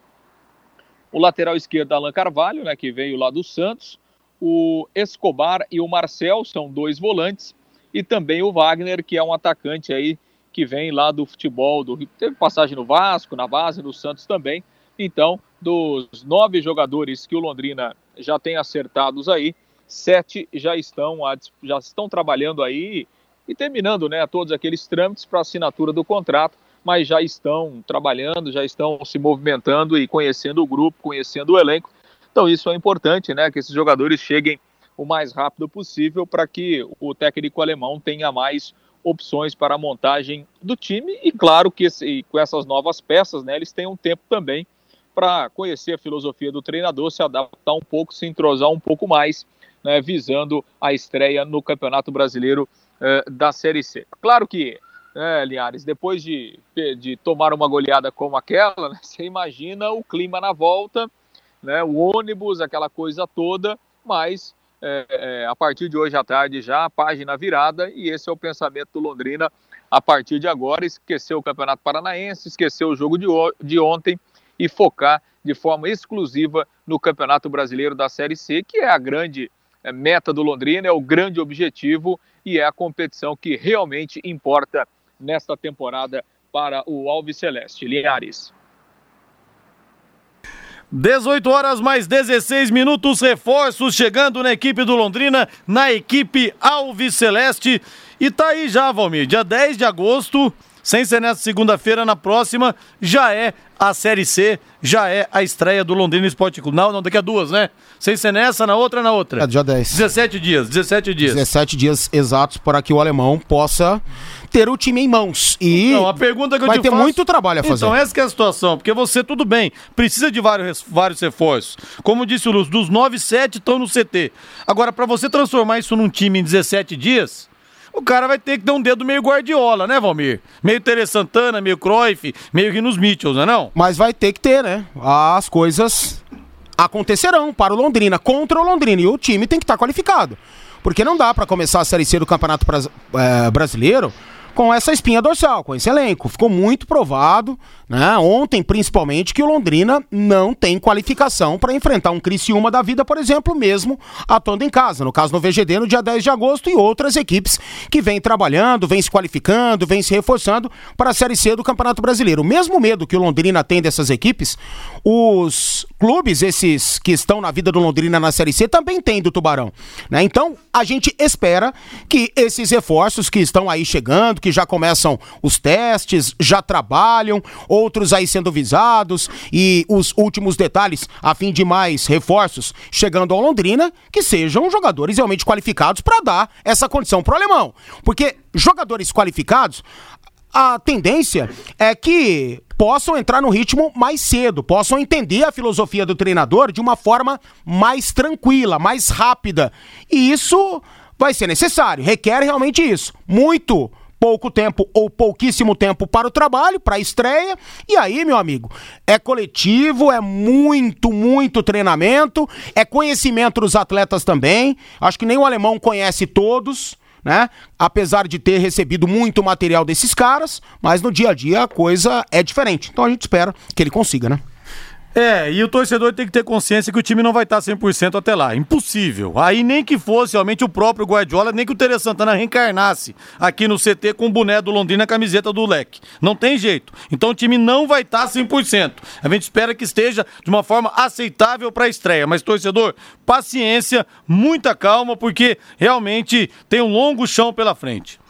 o 1.11 1.19
lateral 1.19 1.55
esquerdo 1.55 1.93
Alan 1.93 2.11
Carvalho, 2.11 2.63
né, 2.63 2.75
que 2.75 2.91
veio 2.91 3.17
lá 3.17 3.29
do 3.29 3.43
Santos, 3.43 3.97
o 4.39 4.87
Escobar 4.93 5.65
e 5.71 5.79
o 5.79 5.87
Marcel 5.87 6.43
são 6.43 6.69
dois 6.69 6.99
volantes 6.99 7.55
e 7.93 8.03
também 8.03 8.41
o 8.41 8.51
Wagner, 8.51 9.03
que 9.03 9.17
é 9.17 9.23
um 9.23 9.33
atacante 9.33 9.93
aí 9.93 10.17
que 10.51 10.65
vem 10.65 10.91
lá 10.91 11.11
do 11.11 11.25
futebol 11.25 11.83
do. 11.83 11.97
Teve 12.17 12.35
passagem 12.35 12.75
no 12.75 12.83
Vasco, 12.83 13.35
na 13.35 13.47
base, 13.47 13.81
no 13.81 13.93
Santos 13.93 14.25
também. 14.25 14.61
Então, 14.99 15.39
dos 15.61 16.23
nove 16.25 16.61
jogadores 16.61 17.25
que 17.25 17.35
o 17.35 17.39
Londrina 17.39 17.95
já 18.17 18.37
tem 18.39 18.57
acertados 18.57 19.27
aí, 19.29 19.55
sete 19.87 20.47
já 20.53 20.75
estão, 20.75 21.19
já 21.63 21.77
estão 21.77 22.07
trabalhando 22.07 22.63
aí 22.63 23.07
e 23.47 23.55
terminando 23.55 24.07
né, 24.07 24.25
todos 24.27 24.53
aqueles 24.53 24.87
trâmites 24.87 25.25
para 25.25 25.41
assinatura 25.41 25.91
do 25.91 26.03
contrato, 26.03 26.57
mas 26.83 27.07
já 27.07 27.21
estão 27.21 27.83
trabalhando, 27.85 28.51
já 28.51 28.63
estão 28.63 29.03
se 29.05 29.19
movimentando 29.19 29.97
e 29.97 30.07
conhecendo 30.07 30.63
o 30.63 30.67
grupo, 30.67 30.97
conhecendo 31.01 31.53
o 31.53 31.59
elenco. 31.59 31.89
Então 32.31 32.47
isso 32.47 32.69
é 32.69 32.75
importante, 32.75 33.33
né, 33.33 33.51
que 33.51 33.59
esses 33.59 33.73
jogadores 33.73 34.19
cheguem 34.19 34.59
o 34.95 35.05
mais 35.05 35.33
rápido 35.33 35.67
possível 35.67 36.25
para 36.25 36.47
que 36.47 36.87
o 36.99 37.13
técnico 37.13 37.61
alemão 37.61 37.99
tenha 37.99 38.31
mais 38.31 38.73
opções 39.03 39.55
para 39.55 39.75
a 39.75 39.77
montagem 39.77 40.47
do 40.61 40.75
time 40.75 41.19
e 41.23 41.31
claro 41.31 41.71
que 41.71 41.85
esse, 41.85 42.23
com 42.29 42.37
essas 42.37 42.65
novas 42.65 43.01
peças, 43.01 43.43
né, 43.43 43.55
eles 43.55 43.71
têm 43.71 43.87
um 43.87 43.97
tempo 43.97 44.21
também 44.29 44.65
para 45.13 45.49
conhecer 45.49 45.93
a 45.93 45.97
filosofia 45.97 46.51
do 46.51 46.61
treinador, 46.61 47.11
se 47.11 47.21
adaptar 47.21 47.73
um 47.73 47.81
pouco, 47.81 48.13
se 48.13 48.25
entrosar 48.25 48.69
um 48.69 48.79
pouco 48.79 49.07
mais, 49.07 49.45
né, 49.83 50.01
visando 50.01 50.63
a 50.79 50.93
estreia 50.93 51.43
no 51.45 51.61
Campeonato 51.61 52.11
Brasileiro 52.11 52.67
eh, 52.99 53.23
da 53.29 53.51
Série 53.51 53.83
C. 53.83 54.05
Claro 54.21 54.47
que, 54.47 54.79
né, 55.15 55.45
Linhares, 55.45 55.83
depois 55.83 56.23
de, 56.23 56.59
de 56.97 57.17
tomar 57.17 57.53
uma 57.53 57.67
goleada 57.67 58.11
como 58.11 58.37
aquela, 58.37 58.89
né, 58.89 58.99
você 59.01 59.23
imagina 59.23 59.91
o 59.91 60.03
clima 60.03 60.39
na 60.39 60.53
volta, 60.53 61.09
né, 61.61 61.83
o 61.83 61.95
ônibus, 61.95 62.61
aquela 62.61 62.89
coisa 62.89 63.27
toda, 63.27 63.77
mas 64.05 64.55
é, 64.81 65.05
é, 65.09 65.45
a 65.45 65.55
partir 65.55 65.87
de 65.89 65.97
hoje 65.97 66.15
à 66.15 66.23
tarde 66.23 66.59
já 66.59 66.89
página 66.89 67.37
virada 67.37 67.91
e 67.91 68.09
esse 68.09 68.27
é 68.27 68.31
o 68.31 68.37
pensamento 68.37 68.89
do 68.93 68.99
Londrina 68.99 69.51
a 69.91 70.01
partir 70.01 70.39
de 70.39 70.47
agora, 70.47 70.85
esquecer 70.85 71.35
o 71.35 71.43
Campeonato 71.43 71.83
Paranaense, 71.83 72.47
esquecer 72.47 72.85
o 72.85 72.95
jogo 72.95 73.17
de, 73.17 73.27
de 73.61 73.77
ontem 73.77 74.17
e 74.61 74.69
focar 74.69 75.23
de 75.43 75.55
forma 75.55 75.89
exclusiva 75.89 76.67
no 76.85 76.99
Campeonato 76.99 77.49
Brasileiro 77.49 77.95
da 77.95 78.07
Série 78.07 78.35
C, 78.35 78.61
que 78.61 78.77
é 78.77 78.87
a 78.87 78.97
grande 78.99 79.49
é, 79.83 79.91
meta 79.91 80.31
do 80.31 80.43
Londrina, 80.43 80.87
é 80.87 80.91
o 80.91 81.01
grande 81.01 81.39
objetivo 81.39 82.19
e 82.45 82.59
é 82.59 82.63
a 82.63 82.71
competição 82.71 83.35
que 83.35 83.57
realmente 83.57 84.21
importa 84.23 84.87
nesta 85.19 85.57
temporada 85.57 86.23
para 86.51 86.83
o 86.85 87.09
Alves 87.09 87.37
Celeste. 87.37 87.87
Linhares. 87.87 88.53
18 90.91 91.49
horas 91.49 91.81
mais 91.81 92.05
16 92.05 92.69
minutos, 92.69 93.19
reforços 93.19 93.95
chegando 93.95 94.43
na 94.43 94.51
equipe 94.51 94.83
do 94.83 94.95
Londrina, 94.95 95.49
na 95.65 95.91
equipe 95.91 96.53
Alves 96.61 97.15
Celeste. 97.15 97.81
E 98.19 98.29
tá 98.29 98.49
aí 98.49 98.69
já, 98.69 98.91
Valmir, 98.91 99.25
dia 99.25 99.43
10 99.43 99.77
de 99.77 99.85
agosto, 99.85 100.53
sem 100.83 101.05
ser 101.05 101.21
nessa 101.21 101.41
segunda-feira, 101.41 102.05
na 102.05 102.15
próxima, 102.15 102.75
já 103.01 103.33
é 103.33 103.53
a 103.79 103.95
Série 103.95 104.25
C, 104.25 104.59
já 104.79 105.09
é 105.09 105.27
a 105.31 105.41
estreia 105.41 105.83
do 105.83 105.95
Londrina 105.95 106.27
Esporte 106.27 106.61
Clube. 106.61 106.77
Não, 106.77 106.91
não, 106.91 107.01
daqui 107.01 107.17
a 107.17 107.21
duas, 107.21 107.49
né? 107.49 107.71
Sem 107.99 108.15
ser 108.15 108.31
nessa, 108.31 108.67
na 108.67 108.75
outra, 108.75 109.01
na 109.01 109.11
outra. 109.11 109.43
É, 109.43 109.47
dia 109.47 109.63
10. 109.63 109.97
17 109.97 110.39
dias, 110.39 110.69
17 110.69 111.13
dias. 111.15 111.33
17 111.33 111.75
dias 111.75 112.09
exatos 112.13 112.57
para 112.57 112.81
que 112.83 112.93
o 112.93 112.99
alemão 113.01 113.39
possa 113.39 113.99
ter 114.51 114.69
o 114.69 114.77
time 114.77 115.01
em 115.01 115.07
mãos. 115.07 115.57
E 115.59 115.93
então, 115.93 116.07
a 116.07 116.13
pergunta 116.13 116.57
que 116.57 116.63
eu 116.63 116.67
vai 116.67 116.77
te 116.77 116.83
ter 116.83 116.91
faço... 116.91 117.01
muito 117.01 117.25
trabalho 117.25 117.61
a 117.61 117.63
fazer. 117.63 117.85
Então, 117.85 117.95
essa 117.95 118.19
é 118.19 118.23
a 118.23 118.29
situação, 118.29 118.77
porque 118.77 118.93
você, 118.93 119.23
tudo 119.23 119.45
bem, 119.45 119.71
precisa 119.95 120.29
de 120.31 120.39
vários, 120.39 120.83
vários 120.87 121.19
reforços. 121.19 121.75
Como 122.03 122.23
disse 122.25 122.47
o 122.49 122.51
Lúcio, 122.51 122.71
dos 122.71 122.87
9, 122.87 123.17
7 123.17 123.57
estão 123.57 123.79
no 123.79 123.87
CT. 123.87 124.31
Agora, 124.67 124.93
para 124.93 125.07
você 125.07 125.27
transformar 125.27 125.79
isso 125.79 125.95
num 125.95 126.09
time 126.09 126.37
em 126.37 126.43
17 126.43 126.95
dias, 126.95 127.49
o 127.93 128.01
cara 128.01 128.27
vai 128.27 128.39
ter 128.39 128.57
que 128.57 128.65
ter 128.65 128.71
um 128.71 128.81
dedo 128.81 129.05
meio 129.05 129.21
Guardiola, 129.21 129.87
né, 129.87 129.99
Valmir? 129.99 130.39
Meio 130.63 130.79
Tere 130.79 131.05
Santana, 131.05 131.61
meio 131.61 131.77
Cruyff, 131.77 132.33
meio 132.51 132.71
Rinos 132.71 132.97
Mitchells, 132.97 133.35
não 133.35 133.43
é 133.43 133.45
não? 133.45 133.71
Mas 133.73 133.97
vai 133.97 134.13
ter 134.13 134.33
que 134.33 134.39
ter, 134.39 134.63
né? 134.63 134.85
As 135.01 135.49
coisas 135.49 136.23
acontecerão 136.77 137.53
para 137.53 137.73
o 137.73 137.77
Londrina, 137.77 138.17
contra 138.17 138.59
o 138.59 138.63
Londrina. 138.63 139.01
E 139.01 139.07
o 139.07 139.17
time 139.17 139.45
tem 139.47 139.59
que 139.59 139.63
estar 139.63 139.77
qualificado. 139.77 140.37
Porque 140.81 141.03
não 141.03 141.15
dá 141.15 141.33
para 141.33 141.45
começar 141.45 141.79
a 141.79 141.85
Série 141.85 142.05
C 142.05 142.17
do 142.17 142.25
Campeonato 142.25 142.65
é, 143.13 143.51
Brasileiro 143.51 144.11
com 144.53 144.73
essa 144.73 144.91
espinha 144.91 145.21
dorsal, 145.21 145.63
com 145.63 145.75
esse 145.75 145.89
elenco. 145.89 146.27
Ficou 146.27 146.49
muito 146.49 146.87
provado, 146.87 147.57
né? 147.91 148.17
Ontem, 148.17 148.63
principalmente, 148.63 149.33
que 149.33 149.43
o 149.43 149.45
Londrina 149.45 150.01
não 150.09 150.53
tem 150.53 150.79
qualificação 150.79 151.59
para 151.59 151.73
enfrentar 151.73 152.11
um 152.11 152.21
Criciúma 152.21 152.71
da 152.71 152.81
vida, 152.81 153.03
por 153.03 153.17
exemplo, 153.17 153.53
mesmo 153.53 153.99
atuando 154.25 154.63
em 154.63 154.69
casa. 154.69 155.03
No 155.03 155.11
caso 155.11 155.33
no 155.33 155.41
VGD, 155.41 155.77
no 155.77 155.85
dia 155.85 156.01
10 156.01 156.23
de 156.23 156.29
agosto, 156.29 156.69
e 156.69 156.73
outras 156.73 157.17
equipes 157.17 157.59
que 157.89 158.01
vêm 158.01 158.21
trabalhando, 158.21 158.87
vêm 158.87 159.01
se 159.01 159.11
qualificando, 159.11 159.85
vêm 159.85 160.01
se 160.01 160.13
reforçando 160.13 160.71
para 160.95 161.09
a 161.09 161.13
Série 161.13 161.35
C 161.35 161.53
do 161.53 161.65
Campeonato 161.65 162.01
Brasileiro. 162.01 162.41
O 162.41 162.45
mesmo 162.45 162.79
medo 162.79 163.05
que 163.05 163.17
o 163.17 163.19
Londrina 163.19 163.61
tem 163.61 163.81
dessas 163.81 164.09
equipes, 164.09 164.57
os 165.03 165.85
clubes, 165.99 166.41
esses 166.41 166.97
que 166.97 167.11
estão 167.11 167.41
na 167.41 167.51
vida 167.51 167.73
do 167.73 167.79
Londrina 167.81 168.21
na 168.21 168.31
Série 168.31 168.53
C, 168.53 168.69
também 168.69 169.01
têm 169.01 169.21
do 169.21 169.31
Tubarão. 169.31 169.69
Né? 170.09 170.23
Então, 170.23 170.55
a 170.71 170.85
gente 170.85 171.13
espera 171.19 171.73
que 172.07 172.31
esses 172.37 172.71
reforços 172.71 173.29
que 173.29 173.39
estão 173.39 173.69
aí 173.69 173.83
chegando, 173.83 174.39
que 174.39 174.49
já 174.49 174.65
começam 174.65 175.19
os 175.43 175.59
testes, 175.59 176.33
já 176.39 176.61
trabalham, 176.61 177.43
outros 177.81 178.13
aí 178.13 178.27
sendo 178.27 178.51
visados 178.51 179.29
e 179.51 179.85
os 179.89 180.13
últimos 180.15 180.55
detalhes 180.55 181.07
a 181.21 181.33
fim 181.33 181.51
de 181.51 181.65
mais 181.65 182.05
reforços 182.05 182.73
chegando 182.91 183.33
ao 183.33 183.41
Londrina, 183.41 183.91
que 184.11 184.21
sejam 184.21 184.69
jogadores 184.69 185.17
realmente 185.17 185.45
qualificados 185.45 186.01
para 186.01 186.21
dar 186.21 186.49
essa 186.63 186.87
condição 186.87 187.23
pro 187.23 187.35
alemão. 187.35 187.73
Porque 188.03 188.35
jogadores 188.53 189.11
qualificados, 189.11 189.83
a 190.53 190.77
tendência 190.79 191.49
é 191.79 191.95
que 191.95 192.61
possam 192.77 193.17
entrar 193.17 193.41
no 193.41 193.49
ritmo 193.49 193.91
mais 193.95 194.21
cedo, 194.21 194.63
possam 194.63 194.99
entender 194.99 195.43
a 195.43 195.51
filosofia 195.51 196.05
do 196.05 196.15
treinador 196.15 196.71
de 196.71 196.81
uma 196.81 196.95
forma 196.95 197.39
mais 197.65 198.11
tranquila, 198.11 198.77
mais 198.77 199.09
rápida. 199.09 199.71
E 200.11 200.31
isso 200.31 200.81
vai 201.17 201.33
ser 201.33 201.47
necessário, 201.47 202.03
requer 202.03 202.41
realmente 202.41 202.81
isso. 202.81 203.13
Muito 203.27 203.91
pouco 204.21 204.51
tempo 204.51 204.87
ou 204.93 205.09
pouquíssimo 205.09 205.75
tempo 205.75 206.05
para 206.05 206.27
o 206.27 206.31
trabalho, 206.31 206.79
para 206.79 206.97
a 206.97 206.99
estreia. 206.99 207.57
E 207.89 207.97
aí, 207.97 208.23
meu 208.23 208.37
amigo, 208.37 208.69
é 209.07 209.17
coletivo, 209.17 210.11
é 210.11 210.21
muito, 210.21 211.11
muito 211.11 211.63
treinamento, 211.63 212.47
é 212.75 212.85
conhecimento 212.85 213.61
dos 213.61 213.75
atletas 213.75 214.23
também. 214.23 214.77
Acho 214.99 215.17
que 215.17 215.25
nem 215.25 215.39
o 215.39 215.45
alemão 215.45 215.79
conhece 215.79 216.27
todos. 216.27 216.95
Né? 217.23 217.49
Apesar 217.77 218.27
de 218.27 218.39
ter 218.39 218.57
recebido 218.57 219.07
muito 219.07 219.43
material 219.43 219.85
desses 219.85 220.11
caras, 220.11 220.59
mas 220.81 221.03
no 221.03 221.11
dia 221.11 221.29
a 221.29 221.33
dia 221.35 221.63
a 221.63 221.67
coisa 221.67 222.25
é 222.31 222.41
diferente. 222.41 222.89
Então 222.91 223.05
a 223.05 223.09
gente 223.09 223.21
espera 223.21 223.53
que 223.75 223.83
ele 223.83 223.91
consiga, 223.91 224.27
né? 224.27 224.39
É, 225.13 225.51
e 225.51 225.61
o 225.61 225.67
torcedor 225.67 226.13
tem 226.13 226.25
que 226.25 226.31
ter 226.31 226.43
consciência 226.43 226.91
que 226.91 226.97
o 226.97 227.03
time 227.03 227.21
não 227.21 227.33
vai 227.33 227.43
estar 227.43 227.59
100% 227.59 228.17
até 228.17 228.33
lá. 228.33 228.55
Impossível. 228.55 229.37
Aí 229.37 229.61
nem 229.61 229.83
que 229.83 229.99
fosse 229.99 230.33
realmente 230.33 230.63
o 230.63 230.69
próprio 230.69 231.05
Guardiola, 231.05 231.51
nem 231.51 231.65
que 231.65 231.73
o 231.73 231.75
Tere 231.75 231.99
Santana 231.99 232.33
reencarnasse 232.33 233.13
aqui 233.37 233.67
no 233.67 233.77
CT 233.77 234.13
com 234.15 234.27
o 234.27 234.29
boné 234.29 234.61
do 234.61 234.71
Londrina, 234.71 235.03
a 235.03 235.07
camiseta 235.07 235.51
do 235.51 235.65
Leque. 235.65 235.99
Não 236.21 236.33
tem 236.33 236.57
jeito. 236.57 236.93
Então 237.11 237.31
o 237.31 237.35
time 237.35 237.57
não 237.57 237.87
vai 237.87 238.03
estar 238.03 238.25
100%. 238.25 238.93
A 239.21 239.27
gente 239.27 239.43
espera 239.43 239.75
que 239.75 239.83
esteja 239.83 240.25
de 240.43 240.49
uma 240.49 240.63
forma 240.63 240.91
aceitável 240.95 241.71
para 241.71 241.85
a 241.85 241.89
estreia. 241.89 242.25
Mas, 242.25 242.41
torcedor, 242.41 242.95
paciência, 243.25 244.07
muita 244.25 244.73
calma, 244.73 245.17
porque 245.17 245.57
realmente 245.77 246.49
tem 246.69 246.81
um 246.81 246.87
longo 246.87 247.27
chão 247.27 247.51
pela 247.51 247.75
frente. 247.75 248.20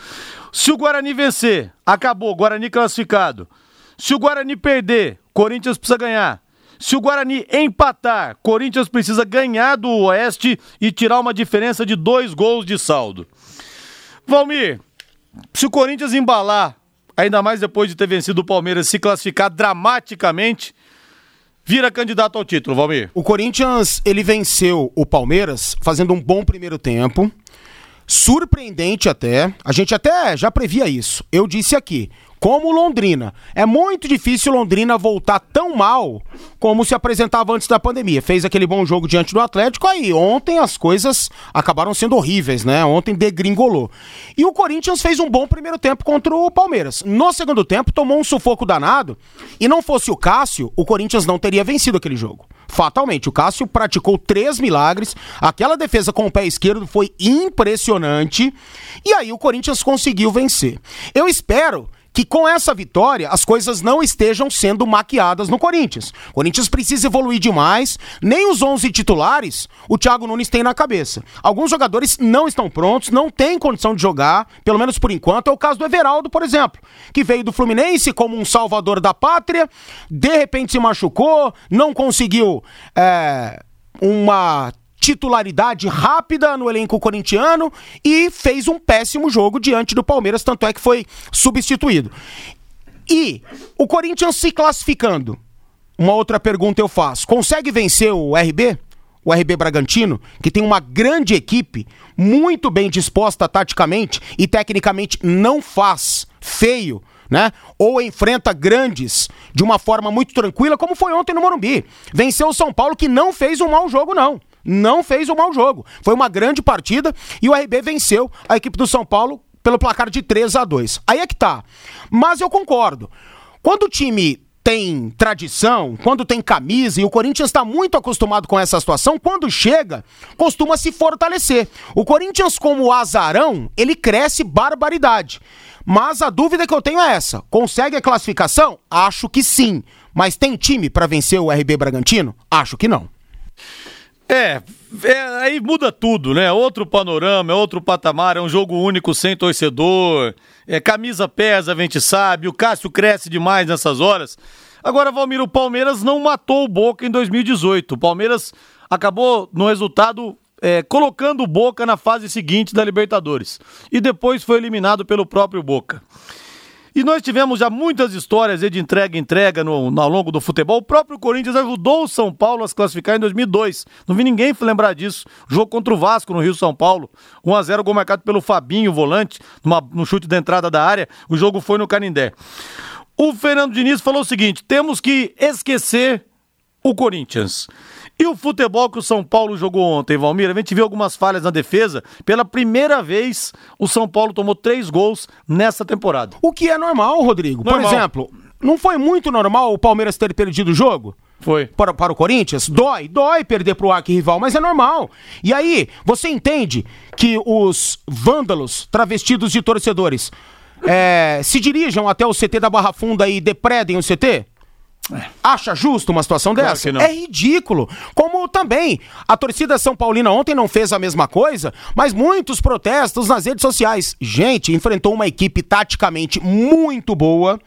Se 0.54 0.72
o 0.72 0.78
Guarani 0.78 1.16
vencer, 1.16 1.74
acabou, 1.84 2.36
Guarani 2.36 2.70
classificado. 2.70 3.48
Se 3.98 4.14
o 4.14 4.20
Guarani 4.20 4.56
perder, 4.56 5.18
Corinthians 5.34 5.80
precisa 5.80 5.98
ganhar. 5.98 6.44
Se 6.80 6.96
o 6.96 7.02
Guarani 7.02 7.44
empatar, 7.52 8.38
Corinthians 8.44 8.88
precisa 8.88 9.26
ganhar 9.26 9.76
do 9.76 9.90
Oeste 9.90 10.60
e 10.80 10.92
tirar 10.92 11.20
uma 11.20 11.34
diferença 11.34 11.84
de 11.84 11.96
dois 11.96 12.36
gols 12.36 12.68
de 12.68 12.78
saldo. 12.78 13.26
Valmir, 14.28 14.80
se 15.56 15.66
o 15.66 15.72
Corinthians 15.72 16.14
embalar, 16.14 16.76
ainda 17.18 17.42
mais 17.42 17.60
depois 17.60 17.90
de 17.90 17.96
ter 17.96 18.08
vencido 18.08 18.42
o 18.42 18.46
Palmeiras, 18.46 18.88
se 18.88 19.00
classificar 19.00 19.50
dramaticamente, 19.50 20.76
vira 21.66 21.90
candidato 21.90 22.38
ao 22.38 22.46
título, 22.46 22.76
Valmir. 22.76 23.10
O 23.16 23.24
Corinthians, 23.24 24.04
ele 24.06 24.22
venceu 24.22 24.92
o 24.96 25.04
Palmeiras 25.04 25.76
fazendo 25.82 26.14
um 26.14 26.22
bom 26.22 26.46
primeiro 26.46 26.78
tempo. 26.78 27.32
Surpreendente 28.16 29.10
até. 29.10 29.52
A 29.66 29.72
gente 29.72 29.96
até 29.96 30.38
já 30.38 30.52
previa 30.52 30.88
isso. 30.88 31.24
Eu 31.32 31.48
disse 31.48 31.76
aqui. 31.76 32.12
como 32.44 32.74
Londrina. 32.74 33.34
É 33.56 33.66
muito 33.66 34.06
difícil 34.06 34.52
Londrina 34.52 34.98
voltar 34.98 35.40
tão 35.40 35.78
mal 35.78 36.22
como 36.60 36.84
se 36.84 36.94
apresentava 36.94 37.54
antes 37.54 37.70
da 37.70 37.80
pandemia. 37.80 38.22
Fez 38.22 38.44
aquele 38.44 38.68
bom 38.68 38.86
jogo 38.86 39.08
diante 39.08 39.34
do 39.34 39.40
Atlético, 39.40 39.88
aí 39.88 40.12
ontem 40.12 40.60
as 40.60 40.76
coisas 40.76 41.30
acabaram 41.54 41.94
sendo 41.94 42.18
horríveis, 42.18 42.66
né? 42.66 42.84
Ontem 42.84 43.16
degringolou. 43.16 43.90
E 44.38 44.44
o 44.44 44.52
Corinthians 44.52 45.02
fez 45.02 45.22
um 45.22 45.30
bom 45.30 45.48
primeiro 45.48 45.80
tempo 45.80 46.04
contra 46.04 46.36
o 46.36 46.52
Palmeiras. 46.52 47.02
No 47.06 47.32
segundo 47.32 47.64
tempo, 47.64 47.94
tomou 47.94 48.20
um 48.20 48.26
sufoco 48.26 48.66
danado, 48.66 49.18
e 49.58 49.66
não 49.70 49.82
fosse 49.82 50.12
o 50.12 50.18
Cássio, 50.18 50.70
o 50.76 50.84
Corinthians 50.84 51.26
não 51.26 51.40
teria 51.40 51.64
vencido 51.64 51.98
aquele 51.98 52.18
jogo. 52.18 52.46
Fatalmente, 52.74 53.30
o 53.30 53.32
Cássio 53.32 53.68
praticou 53.68 54.18
três 54.18 54.60
milagres, 54.60 55.16
aquela 55.40 55.78
defesa 55.78 56.12
com 56.12 56.26
o 56.26 56.32
pé 56.32 56.44
esquerdo 56.44 56.88
foi 56.88 57.14
impressionante, 57.20 58.52
e 59.06 59.14
aí 59.14 59.32
o 59.32 59.38
Corinthians 59.38 59.84
conseguiu 59.84 60.32
vencer. 60.32 60.80
Eu 61.14 61.28
espero 61.28 61.88
que 62.14 62.24
com 62.24 62.48
essa 62.48 62.74
vitória 62.74 63.28
as 63.30 63.44
coisas 63.44 63.82
não 63.82 64.04
estejam 64.04 64.50
sendo 64.50 64.86
maquiadas 64.86 65.50
no 65.50 65.58
Corinthians. 65.58 66.14
O 66.30 66.34
Corinthians 66.34 66.70
precisa 66.70 67.08
evoluir 67.08 67.40
demais, 67.40 67.98
nem 68.22 68.50
os 68.50 68.62
11 68.62 68.92
titulares 68.92 69.68
o 69.90 69.98
Thiago 69.98 70.28
Nunes 70.28 70.50
tem 70.50 70.64
na 70.64 70.74
cabeça. 70.74 71.24
Alguns 71.42 71.70
jogadores 71.70 72.18
não 72.18 72.48
estão 72.48 72.70
prontos, 72.70 73.10
não 73.10 73.30
têm 73.30 73.60
condição 73.60 73.96
de 73.96 74.02
jogar, 74.02 74.48
pelo 74.64 74.80
menos 74.80 74.98
por 74.98 75.12
enquanto. 75.12 75.50
É 75.50 75.52
o 75.52 75.58
caso 75.58 75.80
do 75.80 75.86
Everaldo, 75.86 76.30
por 76.30 76.44
exemplo, 76.44 76.82
que 77.14 77.24
veio 77.24 77.44
do 77.44 77.52
Fluminense 77.52 78.14
como 78.14 78.38
um 78.38 78.46
salvador 78.46 79.00
da 79.00 79.14
pátria, 79.14 79.70
de 80.10 80.38
repente 80.38 80.72
se 80.72 80.80
machucou, 80.80 81.54
não 81.70 81.94
conseguiu 81.94 82.64
é, 82.96 83.62
uma 84.02 84.72
titularidade 85.04 85.86
rápida 85.90 86.56
no 86.56 86.70
elenco 86.70 86.98
corintiano 86.98 87.70
e 88.06 88.32
fez 88.32 88.70
um 88.70 88.80
péssimo 88.80 89.30
jogo 89.30 89.60
diante 89.60 89.94
do 89.94 90.02
Palmeiras, 90.02 90.44
tanto 90.44 90.66
é 90.66 90.72
que 90.72 90.80
foi 90.80 91.06
substituído. 91.30 92.10
E 93.10 93.42
o 93.78 93.86
Corinthians 93.86 94.38
se 94.38 94.50
classificando. 94.50 95.38
Uma 95.98 96.14
outra 96.14 96.40
pergunta 96.40 96.82
eu 96.82 96.88
faço: 96.88 97.28
consegue 97.28 97.70
vencer 97.70 98.14
o 98.14 98.34
RB? 98.34 98.78
O 99.26 99.34
RB 99.34 99.58
Bragantino, 99.58 100.22
que 100.42 100.50
tem 100.50 100.64
uma 100.64 100.80
grande 100.80 101.34
equipe, 101.34 101.86
muito 102.16 102.72
bem 102.72 102.90
disposta 102.90 103.48
taticamente 103.48 104.22
e 104.38 104.48
tecnicamente 104.48 105.18
não 105.22 105.62
faz 105.62 106.26
feio 106.40 107.02
né? 107.30 107.52
Ou 107.80 108.00
enfrenta 108.00 108.54
grandes 108.54 109.28
de 109.56 109.64
uma 109.64 109.80
forma 109.80 110.12
muito 110.12 110.34
tranquila, 110.36 110.78
como 110.78 110.94
foi 110.94 111.14
ontem 111.14 111.34
no 111.34 111.42
Morumbi. 111.42 111.84
Venceu 112.14 112.50
o 112.50 112.54
São 112.54 112.72
Paulo, 112.72 112.96
que 112.96 113.08
não 113.08 113.34
fez 113.34 113.60
um 113.60 113.70
mau 113.70 113.90
jogo, 113.90 114.14
não 114.14 114.40
não 114.64 115.04
fez 115.04 115.30
um 115.30 115.36
mau 115.36 115.54
jogo. 115.54 115.86
Foi 116.02 116.14
uma 116.14 116.30
grande 116.30 116.62
partida 116.62 117.14
e 117.42 117.50
o 117.50 117.54
RB 117.54 117.82
venceu 117.82 118.32
a 118.48 118.58
equipe 118.58 118.78
do 118.78 118.88
São 118.88 119.06
Paulo 119.06 119.42
pelo 119.62 119.80
placar 119.80 120.10
de 120.10 120.22
3 120.22 120.56
a 120.56 120.66
2. 120.66 121.02
Aí 121.08 121.20
é 121.20 121.28
que 121.28 121.36
tá. 121.36 121.64
Mas 122.12 122.42
eu 122.42 122.50
concordo. 122.50 123.10
Quando 123.62 123.84
o 123.84 123.90
time 123.90 124.42
tem 124.64 125.10
tradição, 125.18 125.98
quando 126.02 126.24
tem 126.24 126.42
camisa, 126.42 127.02
e 127.02 127.04
o 127.04 127.10
Corinthians 127.10 127.50
está 127.50 127.66
muito 127.66 127.98
acostumado 127.98 128.48
com 128.48 128.58
essa 128.58 128.80
situação, 128.80 129.20
quando 129.20 129.52
chega, 129.52 130.06
costuma 130.38 130.78
se 130.78 130.92
fortalecer. 130.92 131.68
O 131.94 132.06
Corinthians, 132.06 132.58
como 132.58 132.92
azarão, 132.92 133.70
ele 133.76 133.94
cresce 133.94 134.44
barbaridade. 134.44 135.42
Mas 135.86 136.22
a 136.22 136.30
dúvida 136.30 136.66
que 136.66 136.74
eu 136.74 136.82
tenho 136.82 137.00
é 137.00 137.14
essa: 137.14 137.44
consegue 137.50 137.98
a 137.98 138.02
classificação? 138.02 138.80
Acho 138.90 139.28
que 139.28 139.44
sim. 139.44 139.84
Mas 140.14 140.38
tem 140.38 140.56
time 140.56 140.90
para 140.90 141.08
vencer 141.08 141.40
o 141.42 141.52
RB 141.52 141.76
Bragantino? 141.76 142.34
Acho 142.50 142.78
que 142.78 142.88
não. 142.88 143.10
É, 144.28 144.62
é, 145.04 145.22
aí 145.42 145.60
muda 145.60 145.92
tudo, 145.92 146.34
né? 146.34 146.52
Outro 146.52 146.86
panorama, 146.86 147.52
é 147.52 147.56
outro 147.56 147.82
patamar, 147.82 148.38
é 148.38 148.42
um 148.42 148.50
jogo 148.50 148.76
único 148.76 149.14
sem 149.14 149.36
torcedor. 149.36 150.34
É, 150.68 150.80
camisa 150.80 151.28
pesa, 151.28 151.74
a 151.74 151.76
gente 151.76 152.00
sabe. 152.00 152.48
O 152.48 152.54
Cássio 152.54 152.90
cresce 152.90 153.30
demais 153.30 153.68
nessas 153.68 154.00
horas. 154.00 154.38
Agora, 154.84 155.12
Valmir, 155.12 155.42
o 155.42 155.48
Palmeiras 155.48 156.04
não 156.04 156.20
matou 156.20 156.66
o 156.66 156.68
Boca 156.68 157.06
em 157.06 157.10
2018. 157.10 157.94
O 157.94 157.98
Palmeiras 157.98 158.54
acabou 158.90 159.50
no 159.54 159.68
resultado 159.68 160.38
é, 160.62 160.82
colocando 160.82 161.44
o 161.44 161.48
Boca 161.48 161.86
na 161.86 161.98
fase 161.98 162.30
seguinte 162.30 162.74
da 162.74 162.84
Libertadores. 162.84 163.60
E 163.92 164.00
depois 164.00 164.44
foi 164.44 164.58
eliminado 164.58 165.06
pelo 165.06 165.26
próprio 165.26 165.62
Boca. 165.62 166.02
E 166.96 167.04
nós 167.04 167.22
tivemos 167.22 167.60
já 167.60 167.70
muitas 167.70 168.14
histórias 168.14 168.60
de 168.60 168.80
entrega 168.80 169.18
entrega 169.18 169.64
no, 169.64 170.00
ao 170.00 170.10
longo 170.10 170.32
do 170.32 170.40
futebol. 170.40 170.78
O 170.78 170.82
próprio 170.82 171.18
Corinthians 171.18 171.56
ajudou 171.56 172.04
o 172.04 172.08
São 172.08 172.32
Paulo 172.32 172.64
a 172.64 172.68
se 172.68 172.76
classificar 172.76 173.16
em 173.16 173.20
2002. 173.20 173.86
Não 174.08 174.16
vi 174.16 174.24
ninguém 174.24 174.54
lembrar 174.62 174.94
disso. 174.94 175.26
Jogo 175.50 175.68
contra 175.68 175.94
o 175.94 175.98
Vasco 175.98 176.34
no 176.34 176.40
Rio 176.40 176.54
São 176.54 176.74
Paulo. 176.74 177.10
1 177.44 177.56
a 177.56 177.64
0 177.64 177.84
gol 177.84 177.94
marcado 177.96 178.22
pelo 178.22 178.42
Fabinho, 178.42 178.94
volante, 178.94 179.40
numa, 179.64 179.82
no 179.92 180.06
chute 180.06 180.28
da 180.28 180.38
entrada 180.38 180.70
da 180.70 180.84
área. 180.84 181.08
O 181.28 181.36
jogo 181.36 181.60
foi 181.60 181.80
no 181.80 181.88
Canindé. 181.88 182.32
O 183.18 183.34
Fernando 183.34 183.74
Diniz 183.74 184.00
falou 184.00 184.22
o 184.22 184.26
seguinte: 184.26 184.64
temos 184.64 185.00
que 185.00 185.34
esquecer 185.40 186.26
o 186.84 186.94
Corinthians. 186.94 187.68
E 188.18 188.26
o 188.28 188.36
futebol 188.36 188.90
que 188.90 189.00
o 189.00 189.02
São 189.02 189.24
Paulo 189.24 189.58
jogou 189.58 189.82
ontem, 189.82 190.18
Valmir, 190.18 190.50
a 190.50 190.54
gente 190.54 190.76
viu 190.76 190.84
algumas 190.84 191.16
falhas 191.16 191.44
na 191.44 191.50
defesa. 191.50 192.04
Pela 192.24 192.46
primeira 192.46 193.02
vez, 193.02 193.52
o 193.80 193.88
São 193.88 194.08
Paulo 194.08 194.34
tomou 194.34 194.56
três 194.56 194.90
gols 194.90 195.28
nessa 195.48 195.84
temporada. 195.84 196.38
O 196.42 196.54
que 196.54 196.70
é 196.70 196.78
normal, 196.78 197.22
Rodrigo. 197.24 197.64
Normal. 197.64 197.82
Por 197.82 197.96
exemplo, 197.96 198.30
não 198.62 198.78
foi 198.78 198.98
muito 198.98 199.32
normal 199.32 199.74
o 199.74 199.78
Palmeiras 199.78 200.18
ter 200.18 200.34
perdido 200.34 200.72
o 200.72 200.74
jogo? 200.74 201.16
Foi. 201.42 201.66
Para, 201.66 201.94
para 201.94 202.14
o 202.14 202.16
Corinthians? 202.16 202.70
Dói, 202.70 203.08
dói 203.10 203.44
perder 203.44 203.76
para 203.76 203.88
o 203.88 203.92
arquirrival, 203.92 204.40
mas 204.40 204.56
é 204.56 204.60
normal. 204.60 205.10
E 205.44 205.54
aí, 205.54 205.90
você 206.06 206.30
entende 206.30 206.86
que 207.18 207.38
os 207.46 208.00
vândalos 208.08 208.88
travestidos 208.90 209.52
de 209.52 209.62
torcedores 209.62 210.32
é, 210.88 211.42
se 211.44 211.60
dirijam 211.60 212.08
até 212.08 212.26
o 212.26 212.34
CT 212.34 212.60
da 212.62 212.70
Barra 212.70 212.94
Funda 212.94 213.28
e 213.28 213.42
depredem 213.42 213.98
o 213.98 214.02
CT? 214.02 214.46
Acha 215.44 215.76
justo 215.76 216.12
uma 216.12 216.24
situação 216.24 216.54
claro 216.54 216.70
dessa? 216.70 216.90
É 216.90 217.14
ridículo. 217.14 217.90
Como 218.16 218.48
também 218.48 219.00
a 219.28 219.36
torcida 219.36 219.78
São 219.78 219.96
Paulina 219.96 220.32
ontem 220.32 220.56
não 220.56 220.68
fez 220.68 220.94
a 220.94 221.00
mesma 221.00 221.28
coisa, 221.28 221.74
mas 221.96 222.14
muitos 222.14 222.62
protestos 222.62 223.28
nas 223.28 223.46
redes 223.46 223.62
sociais. 223.62 224.16
Gente, 224.22 224.72
enfrentou 224.72 225.14
uma 225.14 225.28
equipe 225.28 225.62
taticamente 225.62 226.40
muito 226.40 227.16
boa 227.16 227.60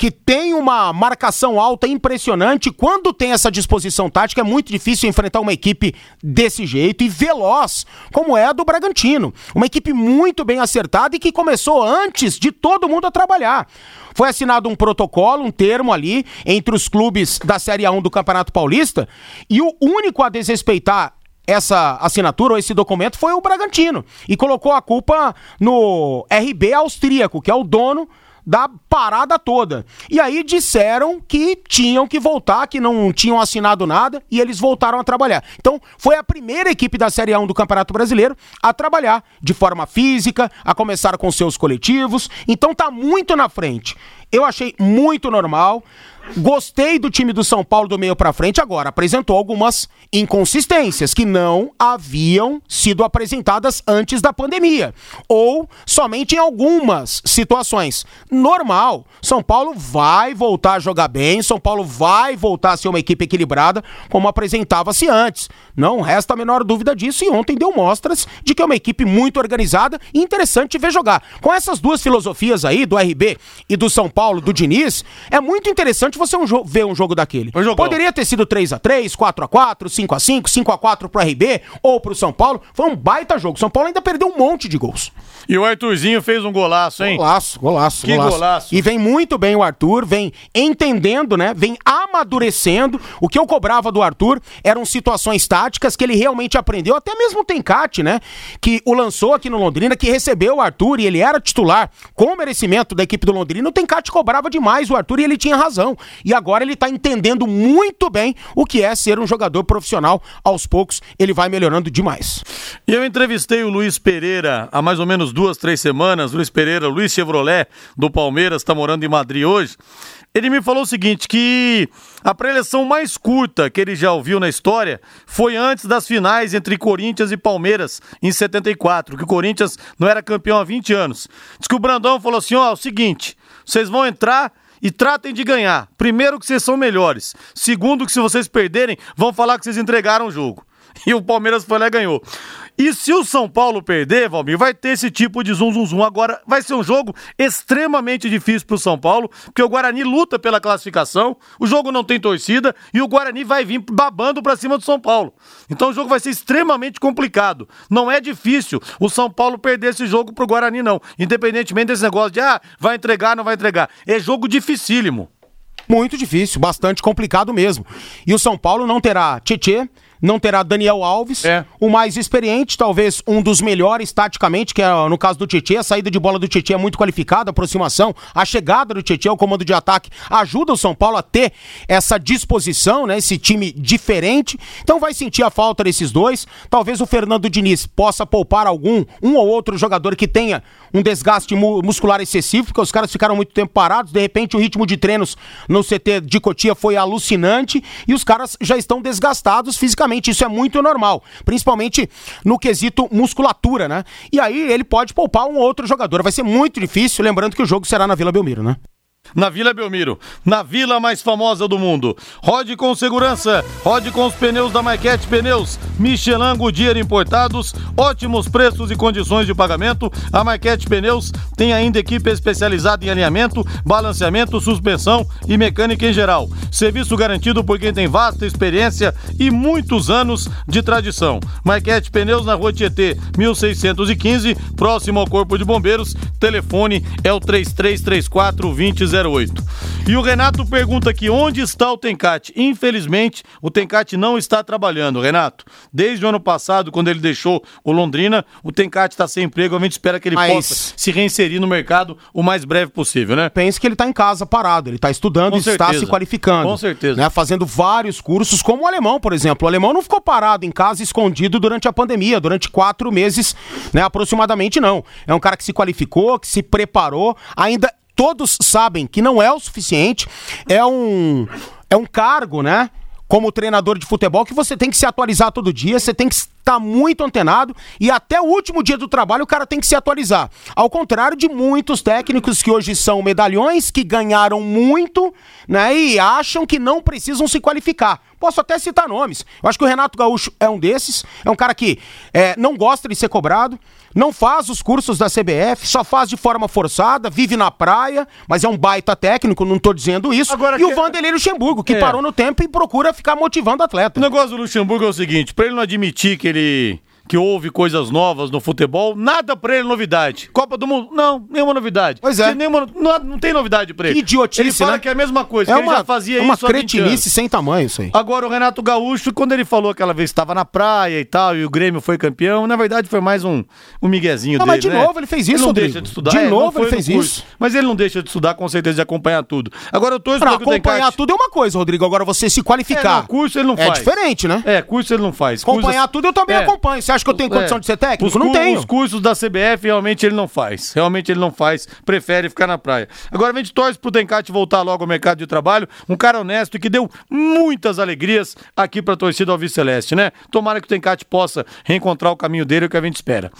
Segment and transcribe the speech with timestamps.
[0.00, 2.70] que tem uma marcação alta impressionante.
[2.70, 7.84] Quando tem essa disposição tática, é muito difícil enfrentar uma equipe desse jeito e veloz,
[8.10, 9.30] como é a do Bragantino.
[9.54, 13.68] Uma equipe muito bem acertada e que começou antes de todo mundo a trabalhar.
[14.14, 18.54] Foi assinado um protocolo, um termo ali entre os clubes da Série A1 do Campeonato
[18.54, 19.06] Paulista,
[19.50, 21.12] e o único a desrespeitar
[21.46, 27.42] essa assinatura ou esse documento foi o Bragantino e colocou a culpa no RB austríaco,
[27.42, 28.08] que é o dono
[28.50, 29.86] da parada toda.
[30.10, 34.98] E aí disseram que tinham que voltar, que não tinham assinado nada e eles voltaram
[34.98, 35.44] a trabalhar.
[35.56, 39.86] Então, foi a primeira equipe da Série A1 do Campeonato Brasileiro a trabalhar de forma
[39.86, 42.28] física, a começar com seus coletivos.
[42.48, 43.96] Então, tá muito na frente.
[44.32, 45.84] Eu achei muito normal.
[46.36, 51.24] Gostei do time do São Paulo do meio para frente, agora apresentou algumas inconsistências que
[51.24, 54.94] não haviam sido apresentadas antes da pandemia,
[55.28, 58.04] ou somente em algumas situações.
[58.30, 62.98] Normal, São Paulo vai voltar a jogar bem, São Paulo vai voltar a ser uma
[62.98, 65.48] equipe equilibrada, como apresentava-se antes.
[65.76, 69.04] Não resta a menor dúvida disso, e ontem deu mostras de que é uma equipe
[69.04, 71.22] muito organizada e interessante ver jogar.
[71.40, 73.36] Com essas duas filosofias aí, do RB
[73.68, 77.50] e do São Paulo, do Diniz, é muito interessante você um ver um jogo daquele.
[77.54, 77.74] Um.
[77.74, 82.60] Poderia ter sido 3x3, 4x4, 5x5, 5x4 pro RB ou pro São Paulo.
[82.72, 83.58] Foi um baita jogo.
[83.58, 85.10] São Paulo ainda perdeu um monte de gols.
[85.48, 87.16] E o Arthurzinho fez um golaço, hein?
[87.16, 88.74] Golaço, golaço, Que golaço.
[88.74, 91.52] E vem muito bem o Arthur, vem entendendo, né?
[91.56, 93.00] Vem amadurecendo.
[93.20, 97.40] O que eu cobrava do Arthur eram situações táticas que ele realmente aprendeu, até mesmo
[97.40, 98.20] o Tencate, né?
[98.60, 102.36] Que o lançou aqui no Londrina, que recebeu o Arthur e ele era titular com
[102.36, 103.68] merecimento da equipe do Londrina.
[103.68, 105.96] O Tencate cobrava demais o Arthur e ele tinha razão.
[106.24, 110.22] E agora ele tá entendendo muito bem o que é ser um jogador profissional.
[110.44, 112.42] Aos poucos ele vai melhorando demais.
[112.86, 116.32] E eu entrevistei o Luiz Pereira há mais ou menos duas, três semanas.
[116.32, 119.76] Luiz Pereira, Luiz Chevrolet, do Palmeiras, está morando em Madrid hoje.
[120.32, 121.88] Ele me falou o seguinte: que
[122.22, 126.78] a preleção mais curta que ele já ouviu na história foi antes das finais entre
[126.78, 131.28] Corinthians e Palmeiras, em 74, que o Corinthians não era campeão há 20 anos.
[131.58, 135.32] Diz que o Brandão falou assim: ó, é o seguinte, vocês vão entrar e tratem
[135.32, 135.88] de ganhar.
[135.96, 137.34] Primeiro, que vocês são melhores.
[137.54, 140.64] Segundo, que se vocês perderem, vão falar que vocês entregaram o jogo.
[141.06, 142.22] E o Palmeiras foi lá e ganhou.
[142.80, 146.02] E se o São Paulo perder, Valmir, vai ter esse tipo de zum zum zum.
[146.02, 150.58] Agora, vai ser um jogo extremamente difícil pro São Paulo, porque o Guarani luta pela
[150.58, 154.82] classificação, o jogo não tem torcida e o Guarani vai vir babando pra cima do
[154.82, 155.34] São Paulo.
[155.68, 157.68] Então o jogo vai ser extremamente complicado.
[157.90, 161.02] Não é difícil o São Paulo perder esse jogo pro Guarani, não.
[161.18, 163.90] Independentemente desse negócio de, ah, vai entregar, não vai entregar.
[164.06, 165.28] É jogo dificílimo.
[165.86, 167.84] Muito difícil, bastante complicado mesmo.
[168.26, 169.86] E o São Paulo não terá Tietê,
[170.20, 171.64] não terá Daniel Alves, É.
[171.80, 175.82] o mais experiente, talvez um dos melhores taticamente, que é no caso do Tietê, a
[175.82, 179.36] saída de bola do Tietê é muito qualificada, a aproximação, a chegada do Tietê ao
[179.36, 181.52] comando de ataque ajuda o São Paulo a ter
[181.88, 184.58] essa disposição, né, esse time diferente.
[184.82, 186.46] Então vai sentir a falta desses dois.
[186.68, 191.54] Talvez o Fernando Diniz possa poupar algum, um ou outro jogador que tenha um desgaste
[191.54, 194.96] mu- muscular excessivo, porque os caras ficaram muito tempo parados, de repente o ritmo de
[194.96, 195.36] treinos
[195.68, 200.09] no CT de Cotia foi alucinante e os caras já estão desgastados fisicamente.
[200.18, 202.08] Isso é muito normal, principalmente
[202.44, 204.04] no quesito musculatura, né?
[204.32, 206.22] E aí ele pode poupar um outro jogador.
[206.22, 208.76] Vai ser muito difícil, lembrando que o jogo será na Vila Belmiro, né?
[209.34, 212.16] Na Vila Belmiro, na vila mais famosa do mundo.
[212.42, 218.90] Rode com segurança, rode com os pneus da Maquete Pneus, Michelin Goodyear importados, ótimos preços
[218.90, 220.10] e condições de pagamento.
[220.32, 226.48] A Maquete Pneus tem ainda equipe especializada em alinhamento, balanceamento, suspensão e mecânica em geral.
[226.70, 231.40] Serviço garantido por quem tem vasta experiência e muitos anos de tradição.
[231.64, 236.14] Maquete Pneus na Rua Tietê, 1615, próximo ao Corpo de Bombeiros.
[236.38, 238.72] Telefone é o 3334
[239.28, 239.64] 2008.
[240.08, 242.52] E o Renato pergunta aqui onde está o Tencate.
[242.56, 245.64] Infelizmente, o Tencate não está trabalhando, Renato.
[245.92, 249.76] Desde o ano passado, quando ele deixou o Londrina, o Tencate está sem emprego.
[249.76, 253.36] A gente espera que ele Mas- possa se reinserir no mercado o mais breve possível,
[253.36, 253.48] né?
[253.48, 256.00] Pense que ele está em casa parado, ele está estudando Com e está certeza.
[256.00, 256.68] se qualificando.
[256.68, 257.16] Com certeza.
[257.20, 259.66] Né, fazendo vários cursos, como o alemão, por exemplo.
[259.66, 263.54] O alemão não ficou parado em casa, escondido durante a pandemia, durante quatro meses,
[263.92, 265.04] né, aproximadamente, não.
[265.26, 269.50] É um cara que se qualificou, que se preparou, ainda todos sabem que não é
[269.50, 270.28] o suficiente,
[270.68, 271.48] é um,
[271.88, 272.90] é um cargo, né?
[273.26, 276.34] Como treinador de futebol, que você tem que se atualizar todo dia, você tem que
[276.34, 279.94] estar muito antenado e até o último dia do trabalho o cara tem que se
[279.94, 280.50] atualizar.
[280.76, 285.32] Ao contrário de muitos técnicos que hoje são medalhões, que ganharam muito,
[285.66, 285.96] né?
[285.96, 288.20] E acham que não precisam se qualificar.
[288.38, 289.46] Posso até citar nomes.
[289.62, 291.24] Eu acho que o Renato Gaúcho é um desses.
[291.42, 291.98] É um cara que
[292.34, 293.80] é, não gosta de ser cobrado,
[294.14, 298.64] não faz os cursos da CBF, só faz de forma forçada, vive na praia, mas
[298.64, 300.52] é um baita técnico, não tô dizendo isso.
[300.52, 302.00] Agora e que- o Vanderlei Luxemburgo, que É.
[302.00, 304.18] parou no tempo e procura ficar motivando o atleta.
[304.18, 307.70] O negócio do Luxemburgo é o seguinte, pra ele não admitir que ele que houve
[307.70, 310.50] coisas novas no futebol, nada pra ele é novidade.
[310.52, 312.20] Copa do Mundo, não, nenhuma novidade.
[312.20, 312.52] Pois é.
[312.56, 314.14] Nenhuma- não, não tem novidade pra ele.
[314.16, 314.98] Que idiotice, Ele fala né?
[314.98, 316.68] que é a mesma coisa, É que ele uma, já fazia é uma isso há
[316.72, 316.90] 20 anos.
[316.92, 318.10] cretinice sem tamanho isso aí.
[318.12, 321.54] Agora o Renato Gaúcho, quando ele falou aquela vez que estava na praia e tal,
[321.56, 323.62] e o Grêmio foi campeão, na verdade foi mais um,
[324.02, 325.00] um miguezinho Não, dele, mas de né?
[325.06, 325.86] novo ele fez isso, não Rodrigo.
[325.86, 326.30] deixa de estudar.
[326.32, 327.20] De é, novo ele no fez curso.
[327.20, 327.44] isso.
[327.60, 329.70] Mas ele não deixa de estudar, com certeza, de acompanhar tudo.
[329.92, 332.04] Agora eu Pra pra que o acompanhar tudo é uma coisa, Rodrigo.
[332.04, 333.20] Agora você se É, qualificar.
[333.20, 333.98] não, curso ele não É faz.
[334.00, 334.62] diferente, né?
[334.66, 335.62] É, curso ele não faz.
[335.62, 336.60] Acompanhar Curso- tudo eu também É.
[336.64, 337.00] acompanho.
[337.00, 337.80] Você acha que eu tenho condição É.
[337.80, 338.26] de ser técnico?
[338.26, 338.78] Os não tenho.
[338.78, 340.92] Os cursos da CBF realmente ele não faz.
[340.92, 341.86] Realmente ele não faz.
[342.04, 343.08] Prefere ficar na praia.
[343.30, 345.88] Agora a gente torce pro Tencate voltar logo ao mercado de trabalho.
[346.08, 350.30] Um cara honesto e que deu muitas alegrias aqui pra torcida Alves Celeste, né?
[350.50, 353.50] Tomara que o Tencate possa reencontrar o caminho dele, é o que a gente espera.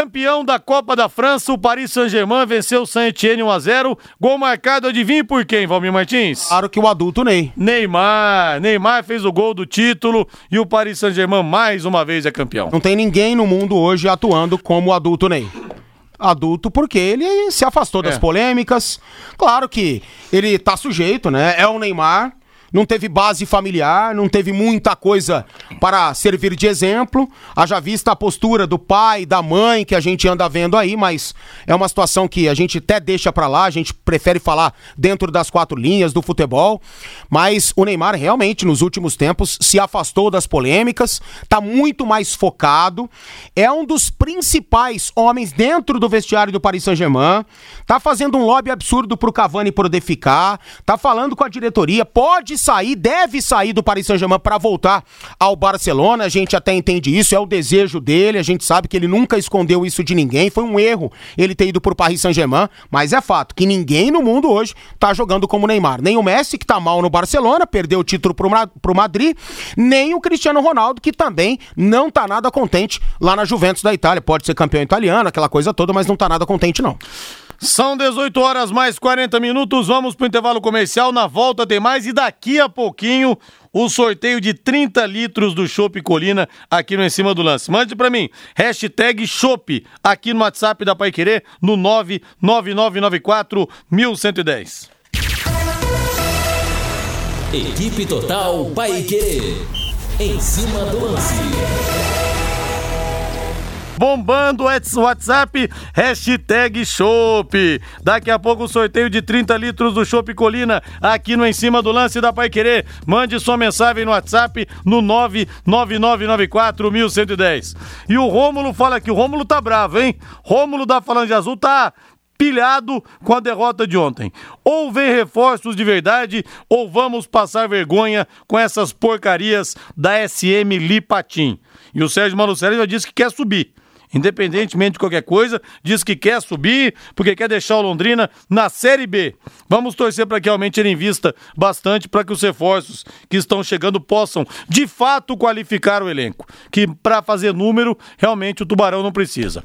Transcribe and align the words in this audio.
Campeão 0.00 0.44
da 0.44 0.58
Copa 0.58 0.94
da 0.94 1.08
França, 1.08 1.50
o 1.54 1.56
Paris 1.56 1.90
Saint-Germain 1.90 2.44
venceu 2.44 2.82
o 2.82 2.86
Saint-Etienne 2.86 3.42
1x0. 3.42 3.98
Gol 4.20 4.36
marcado, 4.36 4.88
adivinhe 4.88 5.24
por 5.24 5.46
quem, 5.46 5.66
Valmir 5.66 5.90
Martins? 5.90 6.44
Claro 6.48 6.68
que 6.68 6.78
o 6.78 6.86
adulto 6.86 7.24
Ney. 7.24 7.50
Neymar. 7.56 8.60
Neymar 8.60 9.02
fez 9.04 9.24
o 9.24 9.32
gol 9.32 9.54
do 9.54 9.64
título 9.64 10.28
e 10.50 10.58
o 10.58 10.66
Paris 10.66 10.98
Saint-Germain 10.98 11.42
mais 11.42 11.86
uma 11.86 12.04
vez 12.04 12.26
é 12.26 12.30
campeão. 12.30 12.68
Não 12.70 12.78
tem 12.78 12.94
ninguém 12.94 13.34
no 13.34 13.46
mundo 13.46 13.74
hoje 13.74 14.06
atuando 14.06 14.58
como 14.58 14.90
o 14.90 14.92
adulto 14.92 15.30
Ney. 15.30 15.48
adulto 16.18 16.70
porque 16.70 16.98
ele 16.98 17.50
se 17.50 17.64
afastou 17.64 18.02
das 18.02 18.16
É. 18.16 18.18
polêmicas. 18.18 19.00
Claro 19.38 19.66
que 19.66 20.02
ele 20.30 20.58
tá 20.58 20.76
sujeito, 20.76 21.30
né? 21.30 21.54
É 21.56 21.66
o 21.66 21.78
Neymar. 21.78 22.35
Não 22.72 22.84
teve 22.84 23.08
base 23.08 23.46
familiar, 23.46 24.14
não 24.14 24.28
teve 24.28 24.52
muita 24.52 24.96
coisa 24.96 25.46
para 25.80 26.12
servir 26.14 26.54
de 26.56 26.66
exemplo. 26.66 27.28
Haja 27.54 27.80
vista 27.80 28.12
a 28.12 28.16
postura 28.16 28.66
do 28.66 28.78
pai, 28.78 29.24
da 29.24 29.40
mãe 29.40 29.84
que 29.84 29.94
a 29.94 30.00
gente 30.00 30.26
anda 30.28 30.48
vendo 30.48 30.76
aí, 30.76 30.96
mas 30.96 31.34
é 31.66 31.74
uma 31.74 31.88
situação 31.88 32.26
que 32.26 32.48
a 32.48 32.54
gente 32.54 32.78
até 32.78 32.98
deixa 32.98 33.32
pra 33.32 33.46
lá, 33.46 33.64
a 33.64 33.70
gente 33.70 33.94
prefere 33.94 34.38
falar 34.38 34.74
dentro 34.96 35.30
das 35.30 35.50
quatro 35.50 35.78
linhas 35.78 36.12
do 36.12 36.20
futebol. 36.20 36.80
Mas 37.30 37.72
o 37.76 37.84
Neymar 37.84 38.16
realmente 38.16 38.66
nos 38.66 38.82
últimos 38.82 39.16
tempos 39.16 39.58
se 39.60 39.78
afastou 39.78 40.30
das 40.30 40.46
polêmicas, 40.46 41.20
tá 41.48 41.60
muito 41.60 42.04
mais 42.04 42.34
focado, 42.34 43.08
é 43.54 43.70
um 43.70 43.84
dos 43.84 44.10
principais 44.10 45.12
homens 45.14 45.52
dentro 45.52 46.00
do 46.00 46.08
vestiário 46.08 46.52
do 46.52 46.60
Paris 46.60 46.84
Saint-Germain, 46.84 47.44
tá 47.86 48.00
fazendo 48.00 48.36
um 48.36 48.44
lobby 48.44 48.70
absurdo 48.70 49.16
pro 49.16 49.32
Cavani 49.32 49.70
poder 49.70 50.00
ficar, 50.00 50.60
tá 50.84 50.96
falando 50.96 51.36
com 51.36 51.44
a 51.44 51.48
diretoria, 51.48 52.04
pode 52.04 52.55
sair, 52.56 52.94
deve 52.94 53.40
sair 53.42 53.72
do 53.72 53.82
Paris 53.82 54.06
Saint-Germain 54.06 54.38
para 54.38 54.58
voltar 54.58 55.04
ao 55.38 55.54
Barcelona, 55.56 56.24
a 56.24 56.28
gente 56.28 56.56
até 56.56 56.72
entende 56.72 57.16
isso, 57.16 57.34
é 57.34 57.38
o 57.38 57.46
desejo 57.46 58.00
dele, 58.00 58.38
a 58.38 58.42
gente 58.42 58.64
sabe 58.64 58.88
que 58.88 58.96
ele 58.96 59.08
nunca 59.08 59.38
escondeu 59.38 59.84
isso 59.84 60.02
de 60.02 60.14
ninguém, 60.14 60.50
foi 60.50 60.64
um 60.64 60.78
erro 60.78 61.10
ele 61.36 61.54
ter 61.54 61.68
ido 61.68 61.80
pro 61.80 61.94
Paris 61.94 62.20
Saint-Germain, 62.20 62.68
mas 62.90 63.12
é 63.12 63.20
fato 63.20 63.54
que 63.54 63.66
ninguém 63.66 64.10
no 64.10 64.22
mundo 64.22 64.50
hoje 64.50 64.74
tá 64.98 65.12
jogando 65.14 65.46
como 65.48 65.64
o 65.64 65.68
Neymar, 65.68 66.00
nem 66.02 66.16
o 66.16 66.22
Messi 66.22 66.58
que 66.58 66.66
tá 66.66 66.80
mal 66.80 67.02
no 67.02 67.10
Barcelona, 67.10 67.66
perdeu 67.66 68.00
o 68.00 68.04
título 68.04 68.34
Ma- 68.50 68.66
pro 68.66 68.94
Madrid, 68.94 69.36
nem 69.76 70.14
o 70.14 70.20
Cristiano 70.20 70.60
Ronaldo 70.60 71.00
que 71.00 71.12
também 71.12 71.58
não 71.76 72.10
tá 72.10 72.26
nada 72.26 72.50
contente 72.50 73.00
lá 73.20 73.36
na 73.36 73.44
Juventus 73.44 73.82
da 73.82 73.92
Itália, 73.92 74.20
pode 74.20 74.46
ser 74.46 74.54
campeão 74.54 74.82
italiano, 74.82 75.28
aquela 75.28 75.48
coisa 75.48 75.72
toda, 75.72 75.92
mas 75.92 76.06
não 76.06 76.16
tá 76.16 76.28
nada 76.28 76.46
contente 76.46 76.82
não. 76.82 76.96
São 77.58 77.96
18 77.96 78.38
horas 78.40 78.70
mais 78.70 78.98
40 78.98 79.38
minutos. 79.40 79.88
Vamos 79.88 80.14
pro 80.14 80.26
intervalo 80.26 80.60
comercial. 80.60 81.12
Na 81.12 81.26
volta 81.26 81.66
tem 81.66 81.80
mais 81.80 82.06
e 82.06 82.12
daqui 82.12 82.60
a 82.60 82.68
pouquinho 82.68 83.36
o 83.72 83.88
sorteio 83.88 84.40
de 84.40 84.54
30 84.54 85.04
litros 85.06 85.54
do 85.54 85.68
Chopp 85.68 86.00
Colina 86.00 86.48
aqui 86.70 86.96
no 86.96 87.02
Em 87.04 87.10
Cima 87.10 87.34
do 87.34 87.42
Lance. 87.42 87.70
Mande 87.70 87.94
pra 87.94 88.08
mim, 88.08 88.28
hashtag 88.54 89.26
Chopp 89.26 89.84
aqui 90.02 90.32
no 90.32 90.40
WhatsApp 90.40 90.84
da 90.84 90.96
Pai 90.96 91.12
Querer 91.12 91.44
no 91.60 91.76
99994 91.76 93.68
1110. 93.90 94.90
Equipe 97.52 98.06
Total 98.06 98.64
Paique. 98.74 99.56
Em 100.18 100.40
cima 100.40 100.86
do 100.86 101.12
lance. 101.12 102.15
Bombando 103.98 104.64
o 104.64 105.00
WhatsApp, 105.00 105.70
hashtag 105.94 106.84
Chopp. 106.84 107.80
Daqui 108.02 108.30
a 108.30 108.38
pouco 108.38 108.64
o 108.64 108.68
sorteio 108.68 109.08
de 109.08 109.22
30 109.22 109.56
litros 109.56 109.94
do 109.94 110.04
Chopp 110.04 110.34
Colina 110.34 110.82
aqui 111.00 111.34
no 111.34 111.46
Em 111.46 111.52
Cima 111.52 111.80
do 111.80 111.90
Lance 111.90 112.20
da 112.20 112.30
Pai 112.32 112.50
Querer. 112.50 112.84
Mande 113.06 113.40
sua 113.40 113.56
mensagem 113.56 114.04
no 114.04 114.10
WhatsApp 114.10 114.68
no 114.84 115.00
99994 115.00 116.92
1110. 116.92 117.74
E 118.08 118.18
o 118.18 118.28
Rômulo 118.28 118.74
fala 118.74 119.00
que 119.00 119.10
o 119.10 119.14
Rômulo 119.14 119.46
tá 119.46 119.60
bravo, 119.62 119.98
hein? 119.98 120.14
Rômulo 120.44 120.84
da 120.84 121.00
Falange 121.00 121.32
Azul 121.32 121.56
tá 121.56 121.94
pilhado 122.36 123.02
com 123.24 123.32
a 123.32 123.40
derrota 123.40 123.86
de 123.86 123.96
ontem. 123.96 124.30
Ou 124.62 124.92
vem 124.92 125.10
reforços 125.10 125.74
de 125.74 125.82
verdade, 125.82 126.44
ou 126.68 126.86
vamos 126.86 127.26
passar 127.26 127.66
vergonha 127.66 128.28
com 128.46 128.58
essas 128.58 128.92
porcarias 128.92 129.74
da 129.96 130.28
SM 130.28 130.76
Lipatim. 130.78 131.58
E 131.94 132.02
o 132.02 132.10
Sérgio 132.10 132.36
Malucelli 132.36 132.76
já 132.76 132.84
disse 132.84 133.06
que 133.06 133.14
quer 133.14 133.30
subir. 133.30 133.72
Independentemente 134.16 134.92
de 134.92 134.98
qualquer 134.98 135.20
coisa, 135.20 135.60
diz 135.82 136.02
que 136.02 136.16
quer 136.16 136.40
subir, 136.40 136.94
porque 137.14 137.36
quer 137.36 137.50
deixar 137.50 137.76
o 137.76 137.82
Londrina 137.82 138.30
na 138.48 138.70
Série 138.70 139.06
B. 139.06 139.34
Vamos 139.68 139.94
torcer 139.94 140.26
para 140.26 140.40
que 140.40 140.48
realmente 140.48 140.80
ele 140.80 140.88
invista 140.88 141.34
bastante 141.54 142.08
para 142.08 142.24
que 142.24 142.32
os 142.32 142.40
reforços 142.40 143.04
que 143.28 143.36
estão 143.36 143.62
chegando 143.62 144.00
possam, 144.00 144.46
de 144.66 144.86
fato, 144.86 145.36
qualificar 145.36 146.02
o 146.02 146.08
elenco. 146.08 146.46
Que 146.72 146.86
para 146.86 147.20
fazer 147.20 147.52
número, 147.52 147.96
realmente 148.16 148.62
o 148.62 148.66
Tubarão 148.66 149.02
não 149.02 149.12
precisa. 149.12 149.62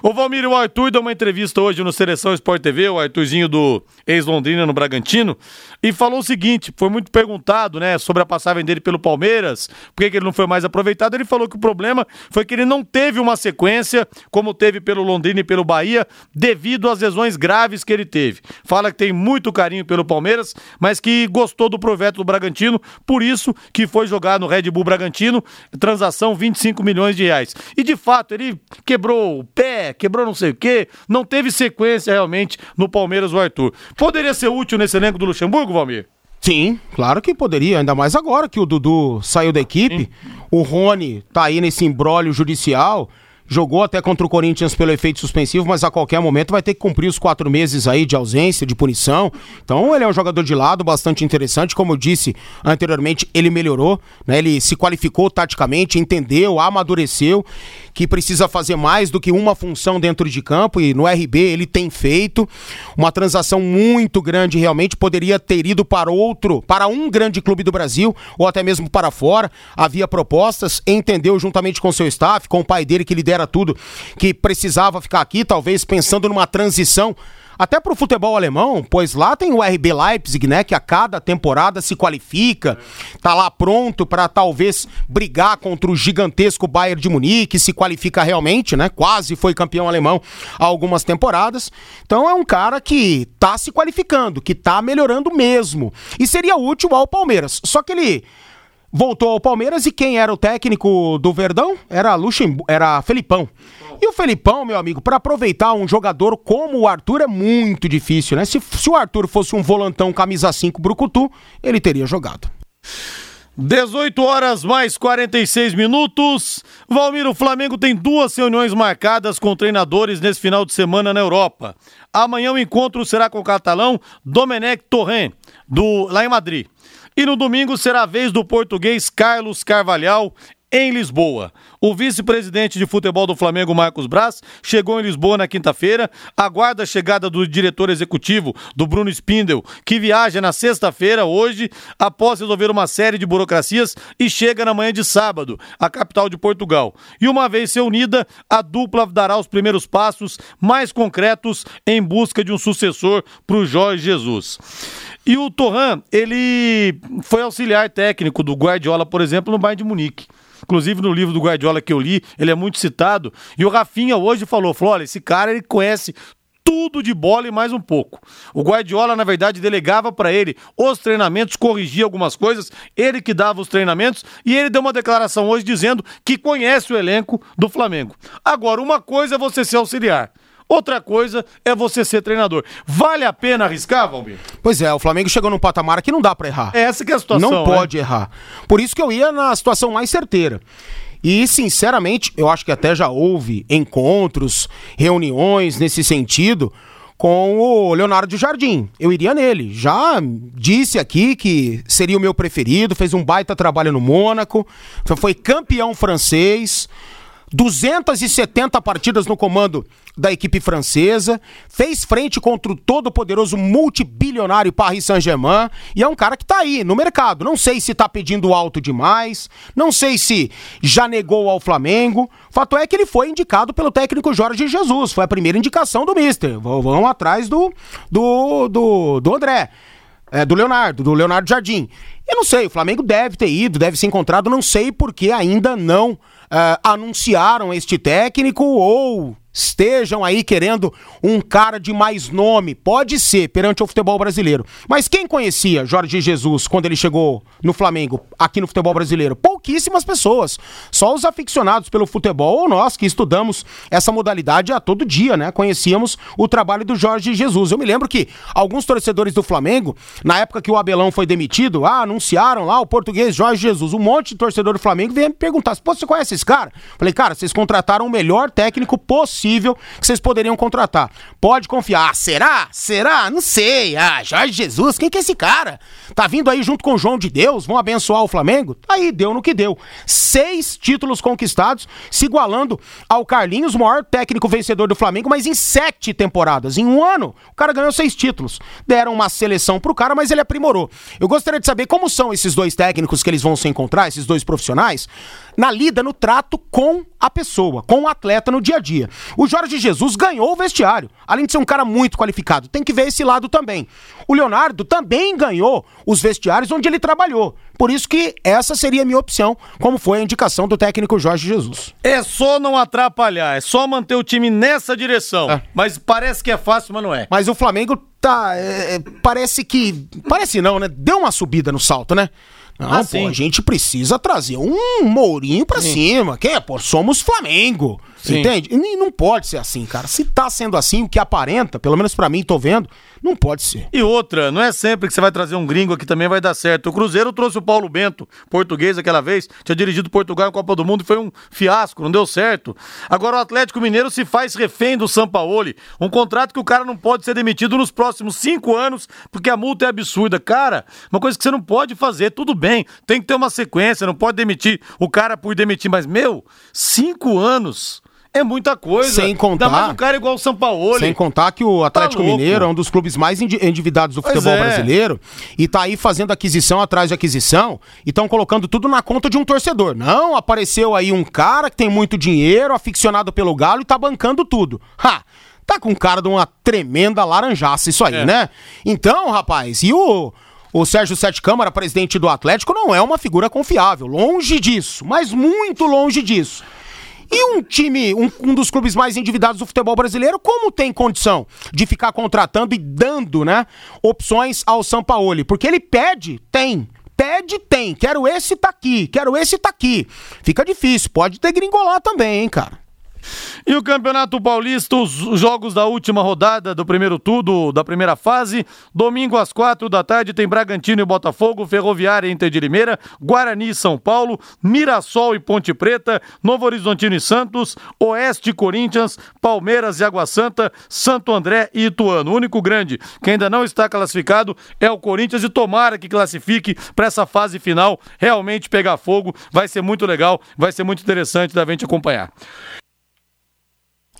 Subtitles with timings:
[0.00, 3.48] O Valmir e o Arthur deu uma entrevista hoje no Seleção Sport TV, o Arthurzinho
[3.48, 5.36] do ex-Londrina no Bragantino,
[5.82, 10.04] e falou o seguinte: foi muito perguntado, né, sobre a passagem dele pelo Palmeiras, por
[10.04, 11.14] que que ele não foi mais aproveitado.
[11.14, 13.87] Ele falou que o problema foi que ele não teve uma sequência
[14.30, 18.40] como teve pelo Londrina e pelo Bahia, devido às lesões graves que ele teve.
[18.64, 23.22] Fala que tem muito carinho pelo Palmeiras, mas que gostou do projeto do Bragantino, por
[23.22, 25.42] isso que foi jogar no Red Bull Bragantino,
[25.78, 27.54] transação 25 milhões de reais.
[27.76, 32.12] E de fato, ele quebrou o pé, quebrou não sei o quê, não teve sequência
[32.12, 33.72] realmente no Palmeiras o Arthur.
[33.96, 36.06] Poderia ser útil nesse elenco do Luxemburgo, Valmir?
[36.40, 40.08] Sim, claro que poderia, ainda mais agora que o Dudu saiu da equipe.
[40.50, 43.10] O Rony tá aí nesse imbróglio judicial.
[43.48, 46.80] Jogou até contra o Corinthians pelo efeito suspensivo, mas a qualquer momento vai ter que
[46.80, 49.32] cumprir os quatro meses aí de ausência, de punição.
[49.64, 51.74] Então ele é um jogador de lado bastante interessante.
[51.74, 54.38] Como eu disse anteriormente, ele melhorou, né?
[54.38, 57.44] Ele se qualificou taticamente, entendeu, amadureceu
[57.98, 61.66] que precisa fazer mais do que uma função dentro de campo e no RB ele
[61.66, 62.48] tem feito
[62.96, 67.72] uma transação muito grande realmente poderia ter ido para outro, para um grande clube do
[67.72, 69.50] Brasil ou até mesmo para fora.
[69.76, 73.76] Havia propostas, entendeu juntamente com seu staff, com o pai dele que lidera tudo,
[74.16, 77.16] que precisava ficar aqui, talvez pensando numa transição
[77.58, 81.80] até pro futebol alemão, pois lá tem o RB Leipzig, né, que a cada temporada
[81.80, 82.78] se qualifica,
[83.20, 88.76] tá lá pronto para talvez brigar contra o gigantesco Bayern de Munique, se qualifica realmente,
[88.76, 88.88] né?
[88.88, 90.20] Quase foi campeão alemão
[90.58, 91.70] há algumas temporadas.
[92.04, 95.92] Então é um cara que tá se qualificando, que tá melhorando mesmo.
[96.18, 97.60] E seria útil ao Palmeiras.
[97.64, 98.24] Só que ele
[98.92, 101.76] voltou ao Palmeiras e quem era o técnico do Verdão?
[101.88, 103.48] Era Luxemburgo, era Felipão.
[104.00, 108.36] E o Felipão, meu amigo, para aproveitar um jogador como o Arthur é muito difícil,
[108.36, 108.44] né?
[108.44, 111.30] Se, se o Arthur fosse um volantão camisa 5 brucutu,
[111.62, 112.48] ele teria jogado.
[113.60, 116.62] 18 horas mais 46 minutos.
[116.88, 121.74] Valmir, o Flamengo tem duas reuniões marcadas com treinadores nesse final de semana na Europa.
[122.12, 125.32] Amanhã o encontro será com o catalão Domenech Torrent,
[125.66, 126.66] do, lá em Madrid.
[127.18, 130.32] E no domingo será a vez do português Carlos Carvalhal
[130.70, 131.52] em Lisboa.
[131.80, 136.86] O vice-presidente de futebol do Flamengo, Marcos Braz, chegou em Lisboa na quinta-feira, aguarda a
[136.86, 142.88] chegada do diretor executivo, do Bruno Spindel, que viaja na sexta-feira, hoje, após resolver uma
[142.88, 146.94] série de burocracias e chega na manhã de sábado, à capital de Portugal.
[147.20, 152.52] E uma vez reunida, a dupla dará os primeiros passos mais concretos em busca de
[152.52, 154.58] um sucessor para o Jorge Jesus.
[155.24, 160.26] E o Torran, ele foi auxiliar técnico do Guardiola, por exemplo, no Bayern de Munique.
[160.62, 163.32] Inclusive, no livro do Guardiola, Guardiola que eu li, ele é muito citado.
[163.56, 166.14] E o Rafinha hoje falou, falou, olha, esse cara ele conhece
[166.64, 168.20] tudo de bola e mais um pouco.
[168.52, 173.60] O Guardiola, na verdade, delegava para ele os treinamentos, corrigia algumas coisas, ele que dava
[173.60, 178.14] os treinamentos e ele deu uma declaração hoje dizendo que conhece o elenco do Flamengo.
[178.44, 180.30] Agora, uma coisa é você ser auxiliar.
[180.68, 182.62] Outra coisa é você ser treinador.
[182.86, 184.36] Vale a pena arriscar, Valmir?
[184.62, 186.72] Pois é, o Flamengo chegou num patamar que não dá para errar.
[186.74, 187.50] É essa que é a situação.
[187.50, 188.02] Não pode né?
[188.02, 188.30] errar.
[188.68, 190.60] Por isso que eu ia na situação mais certeira.
[191.22, 196.72] E, sinceramente, eu acho que até já houve encontros, reuniões nesse sentido
[197.18, 198.88] com o Leonardo Jardim.
[198.98, 199.74] Eu iria nele.
[199.74, 200.20] Já
[200.54, 204.66] disse aqui que seria o meu preferido, fez um baita trabalho no Mônaco,
[205.16, 206.88] foi campeão francês.
[207.52, 209.86] 270 partidas no comando
[210.16, 216.36] da equipe francesa, fez frente contra o todo-poderoso multibilionário Paris Saint-Germain e é um cara
[216.36, 217.44] que tá aí no mercado.
[217.44, 220.50] Não sei se tá pedindo alto demais, não sei se
[220.82, 222.28] já negou ao Flamengo.
[222.50, 226.14] Fato é que ele foi indicado pelo técnico Jorge Jesus, foi a primeira indicação do
[226.14, 226.58] Mister.
[226.58, 227.72] Vão atrás do,
[228.10, 229.70] do, do, do André.
[230.30, 231.88] É, do Leonardo, do Leonardo Jardim.
[232.28, 235.74] Eu não sei, o Flamengo deve ter ido, deve ser encontrado, não sei porque ainda
[235.74, 236.18] não
[236.52, 240.92] uh, anunciaram este técnico ou estejam aí querendo
[241.22, 242.74] um cara de mais nome.
[242.74, 244.64] Pode ser, perante o futebol brasileiro.
[244.88, 249.34] Mas quem conhecia Jorge Jesus quando ele chegou no Flamengo, aqui no futebol brasileiro?
[249.34, 250.58] Pouquíssimas pessoas.
[250.90, 255.50] Só os aficionados pelo futebol ou nós que estudamos essa modalidade a todo dia, né?
[255.50, 257.72] Conhecíamos o trabalho do Jorge Jesus.
[257.72, 261.84] Eu me lembro que alguns torcedores do Flamengo, na época que o Abelão foi demitido,
[261.84, 263.92] ah, anunciaram lá o português Jorge Jesus.
[263.92, 266.72] Um monte de torcedor do Flamengo veio me perguntar: você conhece esse cara?
[266.98, 271.10] Falei, cara, vocês contrataram o melhor técnico possível possível que vocês poderiam contratar.
[271.40, 272.10] Pode confiar.
[272.10, 272.68] Ah, será?
[272.72, 273.30] Será?
[273.30, 273.96] Não sei.
[273.96, 275.78] Ah, Jorge Jesus, quem que é esse cara?
[276.14, 278.76] Tá vindo aí junto com o João de Deus, vão abençoar o Flamengo?
[278.88, 279.78] Aí deu no que deu.
[280.06, 282.78] Seis títulos conquistados, se igualando
[283.08, 286.76] ao Carlinhos, o maior técnico vencedor do Flamengo, mas em sete temporadas.
[286.76, 288.58] Em um ano, o cara ganhou seis títulos.
[288.86, 290.90] Deram uma seleção pro cara, mas ele aprimorou.
[291.20, 294.26] Eu gostaria de saber como são esses dois técnicos que eles vão se encontrar, esses
[294.26, 295.08] dois profissionais,
[295.56, 299.10] na lida, no trato com a pessoa, com o atleta no dia a dia.
[299.36, 302.68] O Jorge Jesus ganhou o vestiário, além de ser um cara muito qualificado.
[302.68, 303.86] Tem que ver esse lado também.
[304.26, 307.56] O Leonardo também ganhou os vestiários onde ele trabalhou.
[307.78, 311.46] Por isso que essa seria a minha opção, como foi a indicação do técnico Jorge
[311.46, 311.94] Jesus.
[312.02, 315.50] É só não atrapalhar, é só manter o time nessa direção.
[315.50, 315.62] É.
[315.72, 317.26] Mas parece que é fácil, mas não é.
[317.30, 318.56] Mas o Flamengo tá.
[318.56, 320.08] É, é parece que.
[320.28, 320.88] Parece não, né?
[320.88, 322.28] Deu uma subida no salto, né?
[322.78, 325.92] Não, ah, pô, a gente precisa trazer um Mourinho pra sim.
[325.92, 326.38] cima.
[326.38, 326.78] Quem é, pô?
[326.78, 328.00] Somos Flamengo.
[328.22, 328.40] Sim.
[328.40, 328.68] Entende?
[328.72, 330.06] E não pode ser assim, cara.
[330.06, 332.88] Se tá sendo assim, o que aparenta, pelo menos para mim, tô vendo,
[333.22, 333.88] não pode ser.
[333.92, 336.54] E outra, não é sempre que você vai trazer um gringo aqui também vai dar
[336.54, 336.88] certo.
[336.88, 340.84] O Cruzeiro trouxe o Paulo Bento, português aquela vez, tinha dirigido Portugal em Copa do
[340.84, 342.76] Mundo e foi um fiasco, não deu certo.
[343.08, 346.96] Agora o Atlético Mineiro se faz refém do Sampaoli, um contrato que o cara não
[346.96, 350.40] pode ser demitido nos próximos cinco anos, porque a multa é absurda.
[350.40, 354.06] Cara, uma coisa que você não pode fazer, tudo bem, tem que ter uma sequência,
[354.06, 358.02] não pode demitir o cara por demitir, mas meu, cinco anos
[358.38, 359.22] é muita coisa.
[359.22, 359.66] Sem contar.
[359.66, 360.98] Ainda mais um cara igual o São Paulo.
[360.98, 364.52] Sem contar que o Atlético tá Mineiro é um dos clubes mais endividados do futebol
[364.52, 364.58] é.
[364.58, 365.20] brasileiro
[365.56, 369.36] e tá aí fazendo aquisição atrás de aquisição e estão colocando tudo na conta de
[369.36, 369.94] um torcedor.
[369.94, 374.44] Não, apareceu aí um cara que tem muito dinheiro, aficionado pelo Galo e tá bancando
[374.44, 374.80] tudo.
[374.98, 375.22] Ha!
[375.66, 378.24] Tá com cara de uma tremenda laranjaça isso aí, é.
[378.24, 378.48] né?
[378.86, 380.32] Então, rapaz, e o
[380.72, 384.06] o Sérgio Sete Câmara, presidente do Atlético, não é uma figura confiável.
[384.06, 386.62] Longe disso, mas muito longe disso.
[387.30, 391.46] E um time, um, um, dos clubes mais endividados do futebol brasileiro, como tem condição
[391.72, 393.66] de ficar contratando e dando, né,
[394.02, 395.44] opções ao Sampaoli?
[395.44, 396.88] Porque ele pede, tem.
[397.16, 397.94] Pede, tem.
[397.94, 399.08] Quero esse, tá aqui.
[399.08, 400.06] Quero esse, tá aqui.
[400.42, 401.10] Fica difícil.
[401.12, 402.87] Pode ter gringolar também, hein, cara.
[403.66, 408.64] E o Campeonato Paulista, os jogos da última rodada do primeiro tudo, da primeira fase.
[408.94, 413.70] Domingo às quatro da tarde tem Bragantino e Botafogo, Ferroviária e Inter de Limeira, Guarani
[413.70, 420.00] e São Paulo, Mirassol e Ponte Preta, Novo Horizontino e Santos, Oeste e Corinthians, Palmeiras
[420.00, 422.30] e Água Santa, Santo André e Ituano.
[422.30, 426.76] O único grande que ainda não está classificado é o Corinthians e tomara que classifique
[426.94, 429.34] para essa fase final realmente pegar fogo.
[429.52, 432.32] Vai ser muito legal, vai ser muito interessante da gente acompanhar.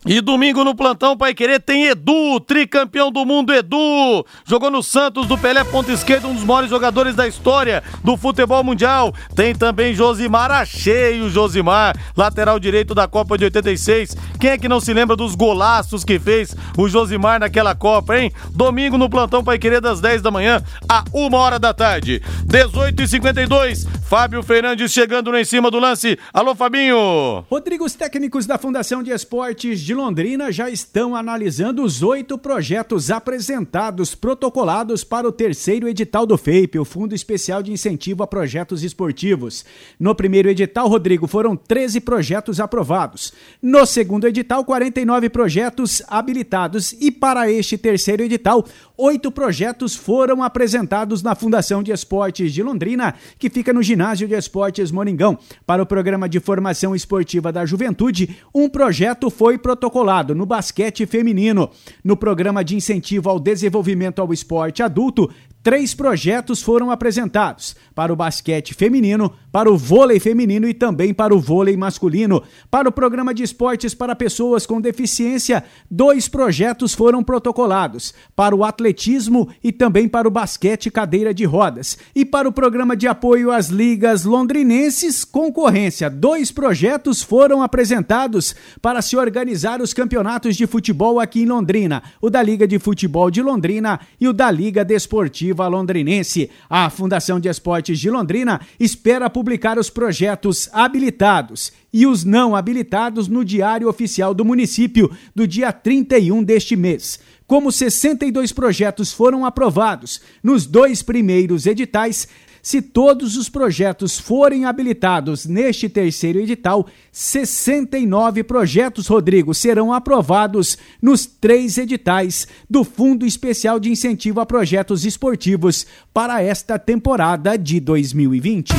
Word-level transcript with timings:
E 0.06 0.20
domingo 0.20 0.62
no 0.62 0.76
plantão 0.76 1.16
Pai 1.16 1.34
Querer 1.34 1.60
tem 1.60 1.86
Edu, 1.86 2.38
tricampeão 2.40 3.10
do 3.10 3.26
mundo 3.26 3.52
Edu. 3.52 4.24
Jogou 4.46 4.70
no 4.70 4.80
Santos 4.80 5.26
do 5.26 5.36
Pelé 5.36 5.64
ponta 5.64 5.90
esquerda, 5.92 6.28
um 6.28 6.34
dos 6.34 6.44
maiores 6.44 6.70
jogadores 6.70 7.16
da 7.16 7.26
história 7.26 7.82
do 8.04 8.16
futebol 8.16 8.62
mundial. 8.62 9.12
Tem 9.34 9.54
também 9.54 9.94
Josimar, 9.94 10.52
achei 10.52 11.20
o 11.20 11.28
Josimar, 11.28 11.96
lateral 12.16 12.60
direito 12.60 12.94
da 12.94 13.08
Copa 13.08 13.36
de 13.36 13.44
86. 13.44 14.16
Quem 14.38 14.50
é 14.50 14.58
que 14.58 14.68
não 14.68 14.78
se 14.78 14.94
lembra 14.94 15.16
dos 15.16 15.34
golaços 15.34 16.04
que 16.04 16.18
fez 16.18 16.54
o 16.76 16.88
Josimar 16.88 17.40
naquela 17.40 17.74
Copa, 17.74 18.18
hein? 18.18 18.32
Domingo 18.50 18.96
no 18.96 19.10
plantão 19.10 19.42
Pai 19.42 19.58
Querer 19.58 19.80
das 19.80 20.00
10 20.00 20.22
da 20.22 20.30
manhã 20.30 20.62
a 20.88 21.02
1 21.12 21.34
hora 21.34 21.58
da 21.58 21.74
tarde. 21.74 22.22
18 22.44 23.02
e 23.02 23.08
52 23.08 23.97
Fábio 24.08 24.42
Fernandes 24.42 24.90
chegando 24.90 25.30
lá 25.30 25.38
em 25.38 25.44
cima 25.44 25.70
do 25.70 25.78
lance. 25.78 26.18
Alô, 26.32 26.54
Fabinho. 26.54 27.44
Rodrigo, 27.50 27.84
os 27.84 27.94
técnicos 27.94 28.46
da 28.46 28.56
Fundação 28.56 29.02
de 29.02 29.10
Esportes 29.10 29.82
de 29.82 29.92
Londrina 29.92 30.50
já 30.50 30.70
estão 30.70 31.14
analisando 31.14 31.82
os 31.82 32.02
oito 32.02 32.38
projetos 32.38 33.10
apresentados, 33.10 34.14
protocolados 34.14 35.04
para 35.04 35.28
o 35.28 35.32
terceiro 35.32 35.86
edital 35.86 36.24
do 36.24 36.38
FEIP, 36.38 36.78
o 36.78 36.86
Fundo 36.86 37.14
Especial 37.14 37.62
de 37.62 37.70
Incentivo 37.70 38.22
a 38.22 38.26
Projetos 38.26 38.82
Esportivos. 38.82 39.62
No 40.00 40.14
primeiro 40.14 40.48
edital, 40.48 40.88
Rodrigo, 40.88 41.26
foram 41.26 41.54
13 41.54 42.00
projetos 42.00 42.60
aprovados. 42.60 43.34
No 43.60 43.84
segundo 43.84 44.26
edital, 44.26 44.64
49 44.64 45.28
projetos 45.28 46.00
habilitados. 46.08 46.92
E 46.92 47.10
para 47.10 47.52
este 47.52 47.76
terceiro 47.76 48.22
edital, 48.22 48.64
oito 48.98 49.30
projetos 49.30 49.94
foram 49.94 50.42
apresentados 50.42 51.22
na 51.22 51.36
Fundação 51.36 51.84
de 51.84 51.92
Esportes 51.92 52.52
de 52.52 52.64
Londrina, 52.64 53.14
que 53.38 53.48
fica 53.48 53.72
no 53.72 53.80
Ginásio 53.80 54.26
de 54.26 54.34
Esportes 54.34 54.90
Moringão. 54.90 55.38
Para 55.64 55.80
o 55.80 55.86
programa 55.86 56.28
de 56.28 56.40
formação 56.40 56.96
esportiva 56.96 57.52
da 57.52 57.64
juventude, 57.64 58.36
um 58.52 58.68
projeto 58.68 59.30
foi 59.30 59.56
protocolado 59.56 60.34
no 60.34 60.44
basquete 60.44 61.06
feminino. 61.06 61.70
No 62.02 62.16
programa 62.16 62.64
de 62.64 62.74
incentivo 62.74 63.30
ao 63.30 63.38
desenvolvimento 63.38 64.20
ao 64.20 64.32
esporte 64.32 64.82
adulto, 64.82 65.30
Três 65.68 65.94
projetos 65.94 66.62
foram 66.62 66.90
apresentados 66.90 67.76
para 67.94 68.10
o 68.10 68.16
basquete 68.16 68.72
feminino, 68.72 69.30
para 69.52 69.70
o 69.70 69.76
vôlei 69.76 70.18
feminino 70.18 70.66
e 70.66 70.72
também 70.72 71.12
para 71.12 71.34
o 71.34 71.38
vôlei 71.38 71.76
masculino. 71.76 72.42
Para 72.70 72.88
o 72.88 72.92
programa 72.92 73.34
de 73.34 73.42
esportes 73.42 73.92
para 73.92 74.16
pessoas 74.16 74.64
com 74.64 74.80
deficiência, 74.80 75.62
dois 75.90 76.26
projetos 76.26 76.94
foram 76.94 77.22
protocolados 77.22 78.14
para 78.34 78.56
o 78.56 78.64
atletismo 78.64 79.50
e 79.62 79.70
também 79.70 80.08
para 80.08 80.26
o 80.26 80.30
basquete 80.30 80.90
cadeira 80.90 81.34
de 81.34 81.44
rodas. 81.44 81.98
E 82.14 82.24
para 82.24 82.48
o 82.48 82.52
programa 82.52 82.96
de 82.96 83.06
apoio 83.06 83.52
às 83.52 83.66
ligas 83.68 84.24
londrinenses, 84.24 85.22
concorrência, 85.22 86.08
dois 86.08 86.50
projetos 86.50 87.22
foram 87.22 87.62
apresentados 87.62 88.56
para 88.80 89.02
se 89.02 89.18
organizar 89.18 89.82
os 89.82 89.92
campeonatos 89.92 90.56
de 90.56 90.66
futebol 90.66 91.20
aqui 91.20 91.42
em 91.42 91.46
Londrina: 91.46 92.02
o 92.22 92.30
da 92.30 92.42
Liga 92.42 92.66
de 92.66 92.78
Futebol 92.78 93.30
de 93.30 93.42
Londrina 93.42 94.00
e 94.18 94.26
o 94.26 94.32
da 94.32 94.50
Liga 94.50 94.82
Desportiva 94.82 95.57
Londrinense. 95.66 96.50
A 96.68 96.88
Fundação 96.90 97.40
de 97.40 97.48
Esportes 97.48 97.98
de 97.98 98.10
Londrina 98.10 98.60
espera 98.78 99.28
publicar 99.28 99.78
os 99.78 99.90
projetos 99.90 100.68
habilitados 100.72 101.72
e 101.92 102.06
os 102.06 102.22
não 102.22 102.54
habilitados 102.54 103.26
no 103.26 103.44
Diário 103.44 103.88
Oficial 103.88 104.34
do 104.34 104.44
Município 104.44 105.10
do 105.34 105.46
dia 105.46 105.72
31 105.72 106.44
deste 106.44 106.76
mês. 106.76 107.18
Como 107.46 107.72
62 107.72 108.52
projetos 108.52 109.10
foram 109.10 109.46
aprovados 109.46 110.20
nos 110.42 110.66
dois 110.66 111.02
primeiros 111.02 111.64
editais, 111.64 112.28
se 112.62 112.82
todos 112.82 113.36
os 113.36 113.48
projetos 113.48 114.18
forem 114.18 114.64
habilitados 114.64 115.46
neste 115.46 115.88
terceiro 115.88 116.38
edital, 116.38 116.86
69 117.12 118.42
projetos, 118.42 119.06
Rodrigo, 119.06 119.54
serão 119.54 119.92
aprovados 119.92 120.78
nos 121.00 121.26
três 121.26 121.78
editais 121.78 122.46
do 122.68 122.84
Fundo 122.84 123.24
Especial 123.24 123.78
de 123.78 123.90
Incentivo 123.90 124.40
a 124.40 124.46
Projetos 124.46 125.04
Esportivos 125.04 125.86
para 126.12 126.42
esta 126.42 126.78
temporada 126.78 127.56
de 127.56 127.80
2020. 127.80 128.74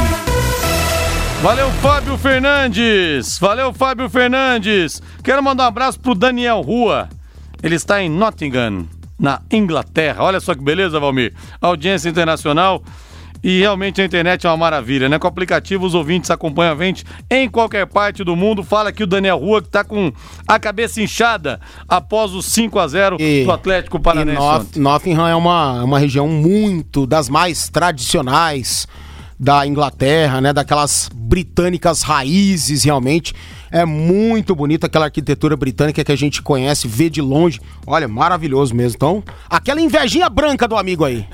Valeu, 1.41 1.71
Fábio 1.81 2.17
Fernandes! 2.17 3.39
Valeu, 3.39 3.73
Fábio 3.73 4.09
Fernandes! 4.09 5.01
Quero 5.23 5.41
mandar 5.41 5.63
um 5.63 5.67
abraço 5.67 5.97
pro 5.97 6.13
Daniel 6.13 6.59
Rua. 6.61 7.07
Ele 7.63 7.75
está 7.75 8.03
em 8.03 8.09
Nottingham, 8.09 8.85
na 9.17 9.41
Inglaterra. 9.51 10.23
Olha 10.23 10.39
só 10.39 10.53
que 10.53 10.61
beleza, 10.61 10.99
Valmir. 10.99 11.33
Audiência 11.61 12.09
internacional. 12.09 12.83
E 13.43 13.59
realmente 13.59 14.01
a 14.01 14.05
internet 14.05 14.45
é 14.45 14.49
uma 14.49 14.57
maravilha, 14.57 15.07
né? 15.07 15.17
Com 15.17 15.25
o 15.25 15.29
aplicativo, 15.29 15.85
os 15.85 15.93
ouvintes 15.95 16.29
acompanham 16.29 16.73
a 16.73 16.83
gente 16.85 17.05
em 17.29 17.49
qualquer 17.49 17.85
parte 17.87 18.23
do 18.23 18.35
mundo. 18.35 18.63
Fala 18.63 18.89
aqui 18.89 19.03
o 19.03 19.07
Daniel 19.07 19.37
Rua, 19.37 19.61
que 19.61 19.69
tá 19.69 19.83
com 19.83 20.11
a 20.47 20.59
cabeça 20.59 21.01
inchada 21.01 21.59
após 21.87 22.33
o 22.33 22.41
5 22.41 22.77
a 22.79 22.87
0 22.87 23.17
E- 23.19 23.45
do 23.45 23.51
Atlético 23.51 23.99
Paranaense. 23.99 24.41
Ontem. 24.41 24.79
Nottingham 24.81 25.27
é 25.27 25.35
uma, 25.35 25.83
uma 25.83 25.99
região 25.99 26.27
muito 26.27 27.07
das 27.07 27.29
mais 27.29 27.69
tradicionais 27.69 28.87
da 29.39 29.65
Inglaterra, 29.65 30.41
né? 30.41 30.51
Daquelas 30.51 31.09
britânicas 31.13 32.01
raízes, 32.01 32.83
realmente. 32.83 33.33
É 33.71 33.85
muito 33.85 34.53
bonita 34.53 34.87
aquela 34.87 35.05
arquitetura 35.05 35.55
britânica 35.55 36.03
que 36.03 36.11
a 36.11 36.15
gente 36.15 36.41
conhece, 36.41 36.87
vê 36.89 37.09
de 37.09 37.21
longe. 37.21 37.61
Olha, 37.87 38.07
maravilhoso 38.07 38.75
mesmo. 38.75 38.95
Então, 38.97 39.23
aquela 39.49 39.79
invejinha 39.79 40.27
branca 40.27 40.67
do 40.67 40.75
amigo 40.75 41.05
aí. 41.05 41.25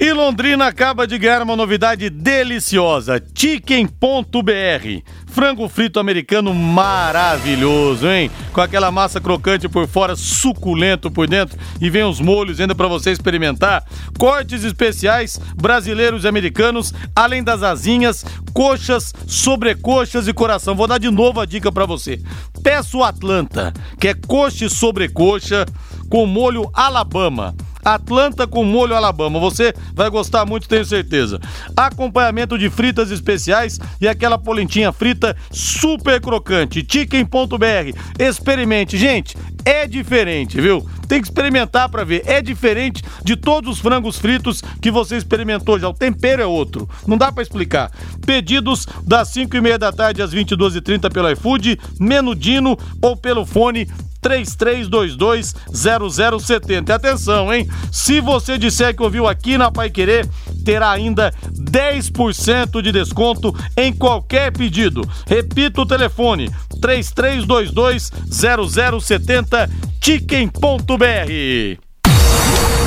E 0.00 0.12
Londrina 0.12 0.64
acaba 0.64 1.08
de 1.08 1.18
ganhar 1.18 1.42
uma 1.42 1.56
novidade 1.56 2.08
deliciosa: 2.08 3.20
Chicken.br. 3.34 5.02
Frango 5.26 5.68
frito 5.68 5.98
americano 5.98 6.54
maravilhoso, 6.54 8.08
hein? 8.08 8.30
Com 8.52 8.60
aquela 8.60 8.92
massa 8.92 9.20
crocante 9.20 9.68
por 9.68 9.88
fora, 9.88 10.14
suculento 10.14 11.10
por 11.10 11.26
dentro 11.26 11.58
e 11.80 11.90
vem 11.90 12.04
os 12.04 12.20
molhos 12.20 12.60
ainda 12.60 12.76
para 12.76 12.86
você 12.86 13.10
experimentar. 13.10 13.84
Cortes 14.16 14.62
especiais 14.62 15.40
brasileiros 15.56 16.22
e 16.22 16.28
americanos, 16.28 16.94
além 17.14 17.42
das 17.42 17.64
asinhas, 17.64 18.24
coxas, 18.54 19.12
sobrecoxas 19.26 20.28
e 20.28 20.32
coração. 20.32 20.76
Vou 20.76 20.86
dar 20.86 20.98
de 20.98 21.10
novo 21.10 21.40
a 21.40 21.46
dica 21.46 21.72
para 21.72 21.86
você. 21.86 22.20
Peça 22.62 22.96
o 22.96 23.04
Atlanta, 23.04 23.72
que 24.00 24.08
é 24.08 24.14
coxa 24.14 24.64
e 24.64 24.70
sobrecoxa 24.70 25.66
com 26.08 26.26
molho 26.26 26.70
Alabama. 26.72 27.54
Atlanta 27.84 28.46
com 28.46 28.64
molho 28.64 28.94
Alabama. 28.94 29.38
Você 29.38 29.72
vai 29.94 30.10
gostar 30.10 30.44
muito, 30.44 30.68
tenho 30.68 30.84
certeza. 30.84 31.40
Acompanhamento 31.76 32.58
de 32.58 32.68
fritas 32.68 33.10
especiais 33.10 33.78
e 34.00 34.08
aquela 34.08 34.38
polentinha 34.38 34.92
frita 34.92 35.36
super 35.50 36.20
crocante. 36.20 36.86
Chicken.br. 36.88 37.98
Experimente, 38.18 38.96
gente. 38.98 39.36
É 39.64 39.86
diferente, 39.86 40.60
viu? 40.60 40.86
Tem 41.06 41.20
que 41.20 41.28
experimentar 41.28 41.88
pra 41.88 42.04
ver. 42.04 42.22
É 42.26 42.40
diferente 42.40 43.02
de 43.24 43.36
todos 43.36 43.76
os 43.76 43.78
frangos 43.78 44.18
fritos 44.18 44.62
que 44.80 44.90
você 44.90 45.16
experimentou 45.16 45.78
já. 45.78 45.88
O 45.88 45.94
tempero 45.94 46.42
é 46.42 46.46
outro. 46.46 46.88
Não 47.06 47.16
dá 47.16 47.32
pra 47.32 47.42
explicar. 47.42 47.90
Pedidos 48.24 48.86
das 49.04 49.28
5 49.28 49.56
e 49.56 49.60
meia 49.60 49.78
da 49.78 49.92
tarde 49.92 50.22
às 50.22 50.34
22h30 50.34 51.12
pelo 51.12 51.30
iFood, 51.30 51.78
Menudino 51.98 52.78
ou 53.00 53.16
pelo 53.16 53.46
fone 53.46 53.88
33220070. 54.22 56.88
E 56.88 56.92
atenção, 56.92 57.52
hein? 57.52 57.68
Se 57.92 58.20
você 58.20 58.56
disser 58.58 58.96
que 58.96 59.02
ouviu 59.02 59.26
aqui 59.26 59.58
na 59.58 59.70
Pai 59.70 59.90
Querer, 59.90 60.26
terá 60.64 60.90
ainda 60.90 61.30
10% 61.52 62.80
de 62.82 62.90
desconto 62.92 63.54
em 63.76 63.92
qualquer 63.92 64.50
pedido. 64.52 65.06
Repita 65.26 65.82
o 65.82 65.86
telefone: 65.86 66.50
33220070 66.80 69.68
chicken.br. 70.00 71.88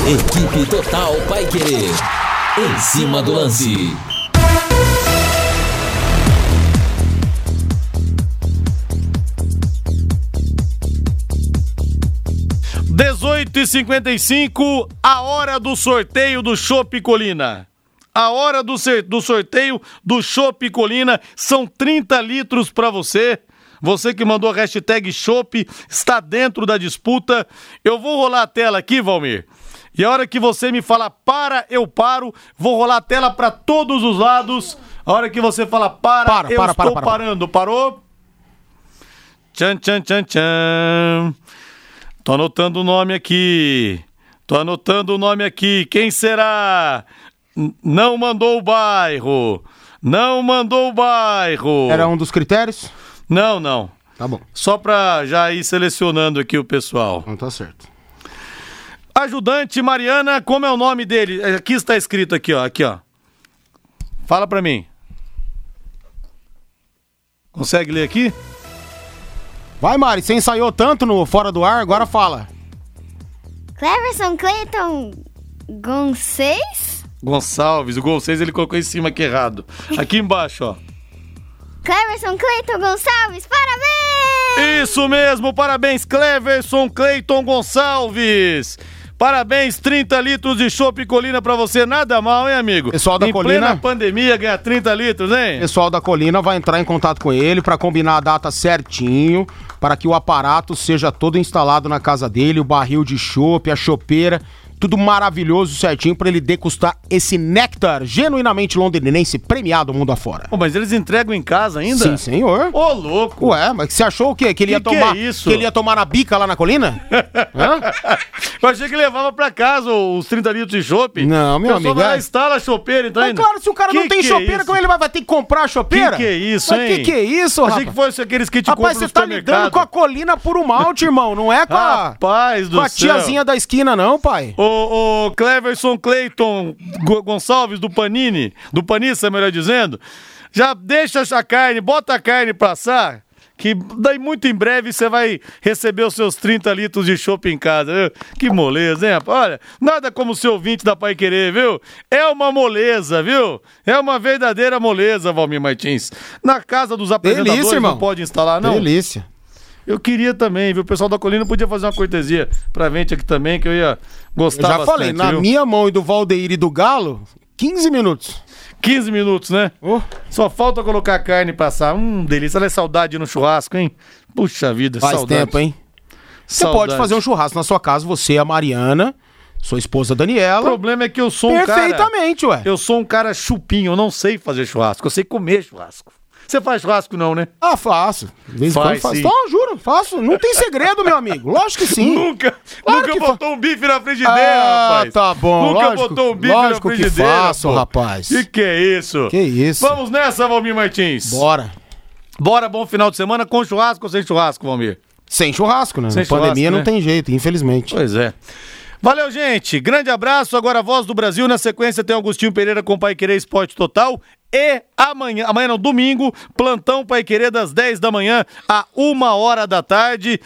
Equipe 0.04 0.66
Total 0.66 1.14
Paiquerê. 1.28 1.86
Em 2.58 2.78
cima 2.78 3.22
do 3.22 3.32
lance. 3.32 4.11
18 12.94 13.58
e 13.58 13.66
55 13.66 14.86
a 15.02 15.22
hora 15.22 15.58
do 15.58 15.74
sorteio 15.74 16.42
do 16.42 16.54
Chopp 16.54 17.00
Colina. 17.00 17.66
A 18.14 18.28
hora 18.28 18.62
do, 18.62 18.74
do 19.06 19.22
sorteio 19.22 19.80
do 20.04 20.22
Chopp 20.22 20.68
Colina 20.68 21.18
são 21.34 21.66
30 21.66 22.20
litros 22.20 22.70
para 22.70 22.90
você. 22.90 23.38
Você 23.80 24.12
que 24.12 24.26
mandou 24.26 24.50
a 24.50 24.52
hashtag 24.52 25.10
Chopp 25.10 25.66
está 25.88 26.20
dentro 26.20 26.66
da 26.66 26.76
disputa. 26.76 27.46
Eu 27.82 27.98
vou 27.98 28.18
rolar 28.18 28.42
a 28.42 28.46
tela 28.46 28.76
aqui, 28.76 29.00
Valmir. 29.00 29.46
E 29.96 30.04
a 30.04 30.10
hora 30.10 30.26
que 30.26 30.38
você 30.38 30.70
me 30.70 30.82
falar 30.82 31.08
para, 31.08 31.64
eu 31.70 31.86
paro. 31.86 32.34
Vou 32.58 32.76
rolar 32.76 32.98
a 32.98 33.00
tela 33.00 33.30
para 33.30 33.50
todos 33.50 34.02
os 34.02 34.18
lados. 34.18 34.76
A 35.06 35.12
hora 35.14 35.30
que 35.30 35.40
você 35.40 35.64
falar 35.64 35.88
para, 35.88 36.26
Para, 36.26 36.52
eu 36.52 36.56
para, 36.58 36.72
estou 36.72 36.92
para. 36.92 37.06
parando. 37.06 37.48
Parou? 37.48 38.04
Tchan, 39.54 39.78
tchan, 39.78 40.02
tchan, 40.02 40.24
tchan. 40.24 41.34
Tô 42.24 42.34
anotando 42.34 42.80
o 42.80 42.84
nome 42.84 43.14
aqui. 43.14 44.02
Tô 44.46 44.56
anotando 44.58 45.14
o 45.14 45.18
nome 45.18 45.44
aqui. 45.44 45.86
Quem 45.86 46.10
será? 46.10 47.04
N- 47.56 47.74
não 47.82 48.16
mandou 48.16 48.58
o 48.58 48.62
bairro. 48.62 49.64
Não 50.00 50.42
mandou 50.42 50.88
o 50.88 50.92
bairro. 50.92 51.88
Era 51.90 52.06
um 52.08 52.16
dos 52.16 52.30
critérios? 52.30 52.90
Não, 53.28 53.58
não. 53.58 53.90
Tá 54.16 54.26
bom. 54.28 54.40
Só 54.52 54.78
pra 54.78 55.24
já 55.26 55.52
ir 55.52 55.64
selecionando 55.64 56.38
aqui 56.38 56.56
o 56.58 56.64
pessoal. 56.64 57.24
Não 57.26 57.36
tá 57.36 57.50
certo. 57.50 57.88
Ajudante 59.14 59.82
Mariana, 59.82 60.40
como 60.40 60.64
é 60.64 60.72
o 60.72 60.76
nome 60.76 61.04
dele? 61.04 61.42
Aqui 61.44 61.74
está 61.74 61.96
escrito 61.96 62.34
aqui, 62.34 62.52
ó, 62.54 62.64
aqui, 62.64 62.82
ó. 62.84 62.98
Fala 64.26 64.46
pra 64.46 64.62
mim. 64.62 64.86
Consegue 67.50 67.92
ler 67.92 68.04
aqui? 68.04 68.32
Vai, 69.82 69.98
Mari, 69.98 70.22
você 70.22 70.34
ensaiou 70.34 70.70
tanto 70.70 71.04
no 71.04 71.26
Fora 71.26 71.50
do 71.50 71.64
Ar, 71.64 71.80
agora 71.80 72.06
fala. 72.06 72.46
Cleverson 73.76 74.36
Clayton 74.36 75.10
Gonçalves? 75.68 77.04
Gonçalves. 77.20 77.96
O 77.96 78.20
6 78.20 78.40
ele 78.40 78.52
colocou 78.52 78.78
em 78.78 78.82
cima 78.82 79.08
aqui 79.08 79.24
errado. 79.24 79.66
Aqui 79.98 80.18
embaixo, 80.18 80.62
ó. 80.66 80.76
Cleverson 81.82 82.38
Cleiton 82.38 82.78
Gonçalves, 82.78 83.44
parabéns! 83.48 84.84
Isso 84.84 85.08
mesmo, 85.08 85.52
parabéns, 85.52 86.04
Cleverson 86.04 86.88
Cleiton 86.88 87.42
Gonçalves. 87.42 88.78
Parabéns, 89.18 89.78
30 89.80 90.20
litros 90.20 90.58
de 90.58 90.70
chopp 90.70 91.04
Colina 91.06 91.42
pra 91.42 91.56
você, 91.56 91.84
nada 91.84 92.22
mal, 92.22 92.48
hein, 92.48 92.54
amigo? 92.54 92.92
Pessoal 92.92 93.18
da 93.18 93.28
em 93.28 93.32
Colina- 93.32 93.66
plena 93.66 93.76
pandemia, 93.76 94.36
ganhar 94.36 94.58
30 94.58 94.94
litros, 94.94 95.32
hein? 95.32 95.58
pessoal 95.60 95.90
da 95.90 96.00
Colina 96.00 96.40
vai 96.40 96.56
entrar 96.56 96.80
em 96.80 96.84
contato 96.84 97.20
com 97.20 97.32
ele 97.32 97.60
para 97.60 97.76
combinar 97.78 98.16
a 98.18 98.20
data 98.20 98.50
certinho, 98.50 99.46
para 99.82 99.96
que 99.96 100.06
o 100.06 100.14
aparato 100.14 100.76
seja 100.76 101.10
todo 101.10 101.36
instalado 101.36 101.88
na 101.88 101.98
casa 101.98 102.28
dele, 102.28 102.60
o 102.60 102.64
barril 102.64 103.04
de 103.04 103.18
chopp, 103.18 103.68
a 103.68 103.74
chopeira, 103.74 104.40
tudo 104.82 104.98
maravilhoso 104.98 105.76
certinho 105.76 106.16
para 106.16 106.28
ele 106.28 106.40
degustar 106.40 106.96
esse 107.08 107.38
néctar 107.38 108.04
genuinamente 108.04 108.76
londrinense 108.76 109.38
premiado 109.38 109.94
mundo 109.94 110.10
afora. 110.10 110.48
Pô, 110.50 110.56
mas 110.56 110.74
eles 110.74 110.90
entregam 110.92 111.32
em 111.32 111.40
casa 111.40 111.78
ainda? 111.78 112.02
Sim, 112.02 112.16
senhor. 112.16 112.70
Ô, 112.72 112.92
louco! 112.92 113.50
Ué, 113.50 113.72
mas 113.72 113.92
você 113.92 114.02
achou 114.02 114.32
o 114.32 114.34
quê? 114.34 114.52
Que 114.52 114.64
ele 114.64 114.72
Que 114.72 114.76
ia 114.76 114.80
que 114.80 114.90
tomar 115.00 115.16
é 115.16 115.20
isso? 115.20 115.48
que 115.48 115.54
ele 115.54 115.62
ia 115.62 115.70
tomar 115.70 115.94
na 115.94 116.04
bica 116.04 116.36
lá 116.36 116.48
na 116.48 116.56
colina? 116.56 117.00
Hã? 117.54 117.80
Eu 118.60 118.68
achei 118.68 118.88
que 118.88 118.96
levava 118.96 119.32
pra 119.32 119.52
casa 119.52 119.88
os 119.92 120.26
30 120.26 120.50
litros 120.50 120.72
de 120.72 120.82
chopp. 120.82 121.24
Não, 121.24 121.60
meu 121.60 121.76
amigo, 121.76 121.94
lá 121.94 122.14
é- 122.14 122.18
instala 122.18 122.56
a 122.56 122.60
chopeira, 122.60 123.06
então 123.06 123.22
Mas 123.22 123.34
claro, 123.34 123.60
se 123.62 123.70
o 123.70 123.74
cara 123.74 123.92
não 123.92 124.02
Que 124.02 124.08
tem 124.08 124.20
que 124.20 124.26
é 124.26 124.28
chopeira, 124.28 124.56
isso? 124.56 124.66
como 124.66 124.78
ele 124.78 124.88
vai, 124.88 124.98
vai 124.98 125.08
ter 125.08 125.20
que 125.20 125.26
comprar 125.26 125.62
a 125.62 125.68
chopeira? 125.68 126.16
Que 126.16 126.22
que 126.22 126.26
é 126.26 126.32
isso, 126.34 126.72
Mas 126.72 126.80
hein? 126.90 126.96
que 126.96 127.02
que 127.04 127.12
é 127.12 127.22
isso, 127.22 127.60
Achei 127.64 127.84
rapaz? 127.84 127.88
que 127.88 127.94
fosse 127.94 128.20
aqueles 128.22 128.50
que 128.50 128.60
te 128.62 128.68
Rapaz, 128.68 128.98
você 128.98 129.08
tá 129.08 129.24
lidando 129.24 129.70
com 129.70 129.78
a 129.78 129.86
colina 129.86 130.36
puro 130.36 130.66
malte, 130.66 131.04
irmão, 131.04 131.36
não 131.36 131.52
é 131.52 131.64
com 131.66 131.74
a, 131.74 132.08
Rapaz 132.08 132.68
do 132.68 132.78
com 132.78 132.82
a 132.82 132.88
céu. 132.88 133.14
tiazinha 133.14 133.44
da 133.44 133.54
esquina, 133.54 133.94
não, 133.94 134.18
pai. 134.18 134.54
O, 134.72 135.26
o 135.26 135.30
Cleverson 135.32 135.98
Clayton 135.98 136.74
Go- 137.04 137.22
Gonçalves 137.22 137.78
do 137.78 137.90
Panini, 137.90 138.52
do 138.72 138.82
Panissa, 138.82 139.30
melhor 139.30 139.50
dizendo, 139.52 140.00
já 140.50 140.72
deixa 140.74 141.20
a 141.36 141.42
carne, 141.42 141.80
bota 141.80 142.14
a 142.14 142.18
carne 142.18 142.54
pra 142.54 142.72
assar, 142.72 143.22
que 143.56 143.74
daí 143.98 144.18
muito 144.18 144.46
em 144.48 144.54
breve 144.54 144.92
você 144.92 145.08
vai 145.08 145.38
receber 145.60 146.04
os 146.04 146.14
seus 146.14 146.34
30 146.36 146.72
litros 146.74 147.06
de 147.06 147.16
chopp 147.16 147.46
em 147.48 147.58
casa, 147.58 147.92
viu? 147.92 148.10
Que 148.38 148.50
moleza, 148.50 149.06
hein, 149.06 149.12
rapaz? 149.12 149.38
Olha, 149.44 149.60
nada 149.80 150.10
como 150.10 150.32
o 150.32 150.36
seu 150.36 150.54
ouvinte 150.54 150.84
da 150.84 150.96
Pai 150.96 151.14
Querer, 151.14 151.52
viu? 151.52 151.80
É 152.10 152.26
uma 152.26 152.50
moleza, 152.50 153.22
viu? 153.22 153.60
É 153.86 153.96
uma 153.98 154.18
verdadeira 154.18 154.80
moleza, 154.80 155.32
Valmir 155.32 155.60
Martins. 155.60 156.10
Na 156.42 156.60
casa 156.62 156.96
dos 156.96 157.12
apresentadores 157.12 157.56
Delícia, 157.58 157.76
irmão. 157.76 157.92
não 157.92 157.98
pode 157.98 158.22
instalar, 158.22 158.60
não? 158.60 158.74
Delícia. 158.74 159.26
Eu 159.86 159.98
queria 159.98 160.32
também, 160.32 160.72
viu? 160.72 160.82
O 160.82 160.86
pessoal 160.86 161.08
da 161.08 161.18
Colina 161.18 161.44
podia 161.44 161.66
fazer 161.66 161.86
uma 161.86 161.92
cortesia 161.92 162.48
pra 162.72 162.88
gente 162.90 163.14
aqui 163.14 163.24
também, 163.24 163.58
que 163.60 163.66
eu 163.66 163.72
ia 163.72 163.98
Eu 163.98 163.98
gostar 164.36 164.62
já 164.68 164.78
bastante, 164.78 164.86
falei, 164.86 165.12
na 165.12 165.30
viu? 165.30 165.40
minha 165.40 165.66
mão 165.66 165.88
e 165.88 165.90
do 165.90 166.02
Valdeir 166.02 166.52
e 166.52 166.56
do 166.56 166.70
Galo, 166.70 167.22
15 167.56 167.90
minutos. 167.90 168.42
15 168.80 169.10
minutos, 169.12 169.50
né? 169.50 169.70
Oh. 169.80 170.00
Só 170.28 170.50
falta 170.50 170.82
colocar 170.82 171.14
a 171.14 171.18
carne 171.18 171.52
e 171.52 171.54
passar. 171.54 171.94
Hum, 171.94 172.24
delícia. 172.24 172.58
Olha 172.58 172.66
a 172.66 172.70
saudade 172.70 173.16
no 173.18 173.26
churrasco, 173.26 173.76
hein? 173.76 173.92
Puxa 174.34 174.74
vida, 174.74 174.98
Faz 175.00 175.18
saudade. 175.18 175.40
tempo, 175.46 175.58
hein? 175.58 175.74
Você 176.46 176.64
Saudade. 176.64 176.78
pode 176.86 176.96
fazer 176.96 177.14
um 177.14 177.20
churrasco 177.20 177.56
na 177.56 177.62
sua 177.62 177.78
casa, 177.78 178.04
você, 178.04 178.36
a 178.38 178.44
Mariana, 178.44 179.14
sua 179.62 179.78
esposa 179.78 180.12
O 180.14 180.16
Daniela. 180.16 180.62
problema 180.62 181.04
é 181.04 181.08
que 181.08 181.20
eu 181.20 181.30
sou 181.30 181.52
um 181.52 181.64
cara... 181.64 181.82
Perfeitamente, 181.88 182.44
ué. 182.44 182.62
Eu 182.64 182.76
sou 182.76 182.98
um 182.98 183.04
cara 183.04 183.32
chupinho, 183.32 183.92
eu 183.92 183.96
não 183.96 184.10
sei 184.10 184.36
fazer 184.36 184.66
churrasco, 184.66 185.06
eu 185.06 185.10
sei 185.10 185.22
comer 185.24 185.62
churrasco. 185.62 186.12
Você 186.52 186.60
faz 186.60 186.82
churrasco 186.82 187.16
não, 187.16 187.34
né? 187.34 187.48
Ah, 187.58 187.78
faço. 187.78 188.28
De 188.46 188.58
vez 188.58 188.76
em 188.76 188.78
quando 188.78 188.98
faço. 189.00 189.14
sim. 189.16 189.22
Não, 189.22 189.48
juro, 189.48 189.78
faço. 189.78 190.20
Não 190.20 190.36
tem 190.36 190.52
segredo, 190.54 191.02
meu 191.02 191.16
amigo. 191.16 191.50
Lógico 191.50 191.86
que 191.86 191.94
sim. 191.94 192.14
Nunca, 192.14 192.54
Claro 192.84 193.00
nunca 193.00 193.12
que 193.14 193.18
fa- 193.20 193.26
botou 193.28 193.52
um 193.54 193.58
bife 193.58 193.86
na 193.86 193.98
frigideira, 194.02 194.34
Ah, 194.34 194.88
rapaz. 194.96 195.14
tá 195.14 195.32
bom, 195.34 195.68
Nunca 195.72 195.86
lógico- 195.88 196.08
botou 196.10 196.32
um 196.32 196.36
bife 196.36 196.52
lógico 196.52 196.88
na 196.90 196.94
que 196.94 197.00
frigideira. 197.02 197.32
faço, 197.32 197.68
pô. 197.68 197.74
rapaz. 197.74 198.28
Que 198.28 198.44
que 198.44 198.60
é 198.60 198.80
isso? 198.98 199.28
Que 199.30 199.40
isso. 199.40 199.88
Vamos 199.88 200.10
nessa, 200.10 200.46
Valmir 200.46 200.74
Martins. 200.74 201.30
Bora. 201.30 201.70
Bora, 202.38 202.68
bom 202.68 202.86
final 202.86 203.10
de 203.10 203.16
semana 203.16 203.46
com 203.46 203.64
churrasco 203.64 204.04
ou 204.04 204.10
sem 204.10 204.22
churrasco, 204.22 204.66
Valmir? 204.66 204.98
Sem 205.26 205.54
churrasco, 205.54 206.02
né? 206.02 206.10
Sem 206.10 206.24
Na 206.24 206.28
pandemia 206.28 206.54
churrasco, 206.68 206.70
não 206.70 206.78
né? 206.80 206.84
tem 206.84 207.00
jeito, 207.00 207.32
infelizmente. 207.32 207.94
Pois 207.94 208.14
é. 208.14 208.34
Valeu, 209.04 209.32
gente. 209.32 209.80
Grande 209.80 210.10
abraço. 210.10 210.56
Agora 210.56 210.78
a 210.78 210.82
voz 210.82 211.04
do 211.04 211.12
Brasil. 211.12 211.48
Na 211.48 211.58
sequência 211.58 212.04
tem 212.04 212.14
Agostinho 212.14 212.52
Pereira 212.52 212.84
com 212.84 212.96
Pai 212.96 213.16
Querer 213.16 213.34
Esporte 213.34 213.74
Total. 213.74 214.22
E 214.54 214.80
amanhã, 214.96 215.44
amanhã 215.48 215.66
não, 215.66 215.76
domingo, 215.76 216.32
plantão 216.56 217.04
Pai 217.04 217.24
Querer 217.24 217.50
das 217.50 217.72
10 217.72 217.98
da 217.98 218.12
manhã 218.12 218.44
a 218.68 218.86
1 218.96 219.22
hora 219.22 219.66
da 219.66 219.82
tarde. 219.82 220.40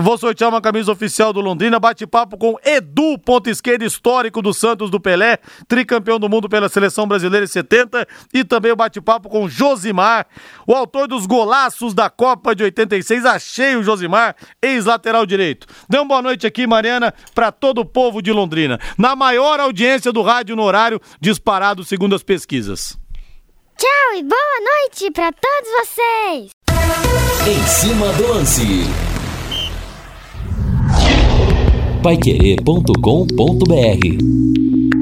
Vou 0.00 0.16
sortear 0.16 0.48
uma 0.48 0.60
camisa 0.60 0.92
oficial 0.92 1.32
do 1.32 1.40
Londrina, 1.40 1.80
bate-papo 1.80 2.38
com 2.38 2.56
Edu, 2.64 3.18
ponto 3.18 3.50
esquerda 3.50 3.84
histórico 3.84 4.40
do 4.40 4.54
Santos 4.54 4.90
do 4.90 5.00
Pelé, 5.00 5.38
tricampeão 5.66 6.20
do 6.20 6.28
mundo 6.28 6.48
pela 6.48 6.68
seleção 6.68 7.04
brasileira 7.04 7.44
em 7.44 7.48
70, 7.48 8.06
e 8.32 8.44
também 8.44 8.70
o 8.70 8.76
bate-papo 8.76 9.28
com 9.28 9.48
Josimar, 9.48 10.28
o 10.68 10.72
autor 10.72 11.08
dos 11.08 11.26
golaços 11.26 11.94
da 11.94 12.08
Copa 12.08 12.54
de 12.54 12.62
86. 12.62 13.26
Achei 13.26 13.74
o 13.74 13.82
Josimar, 13.82 14.36
ex-lateral 14.62 15.26
direito. 15.26 15.66
Dê 15.88 15.98
uma 15.98 16.06
boa 16.06 16.22
noite 16.22 16.46
aqui, 16.46 16.64
Mariana, 16.64 17.12
para 17.34 17.50
todo 17.50 17.80
o 17.80 17.84
povo 17.84 18.22
de 18.22 18.30
Londrina, 18.30 18.78
na 18.96 19.16
maior 19.16 19.58
audiência 19.58 20.12
do 20.12 20.22
rádio 20.22 20.54
no 20.54 20.62
horário 20.62 21.00
disparado 21.20 21.82
segundo 21.82 22.14
as 22.14 22.22
pesquisas. 22.22 22.96
Tchau 23.76 24.14
e 24.16 24.22
boa 24.22 24.60
noite 24.60 25.10
pra 25.10 25.32
todos 25.32 25.88
vocês! 25.88 26.50
Em 27.48 27.66
cima 27.66 28.12
do 28.12 28.28
lance 28.28 29.07
paiquerê.com.br 32.08 34.97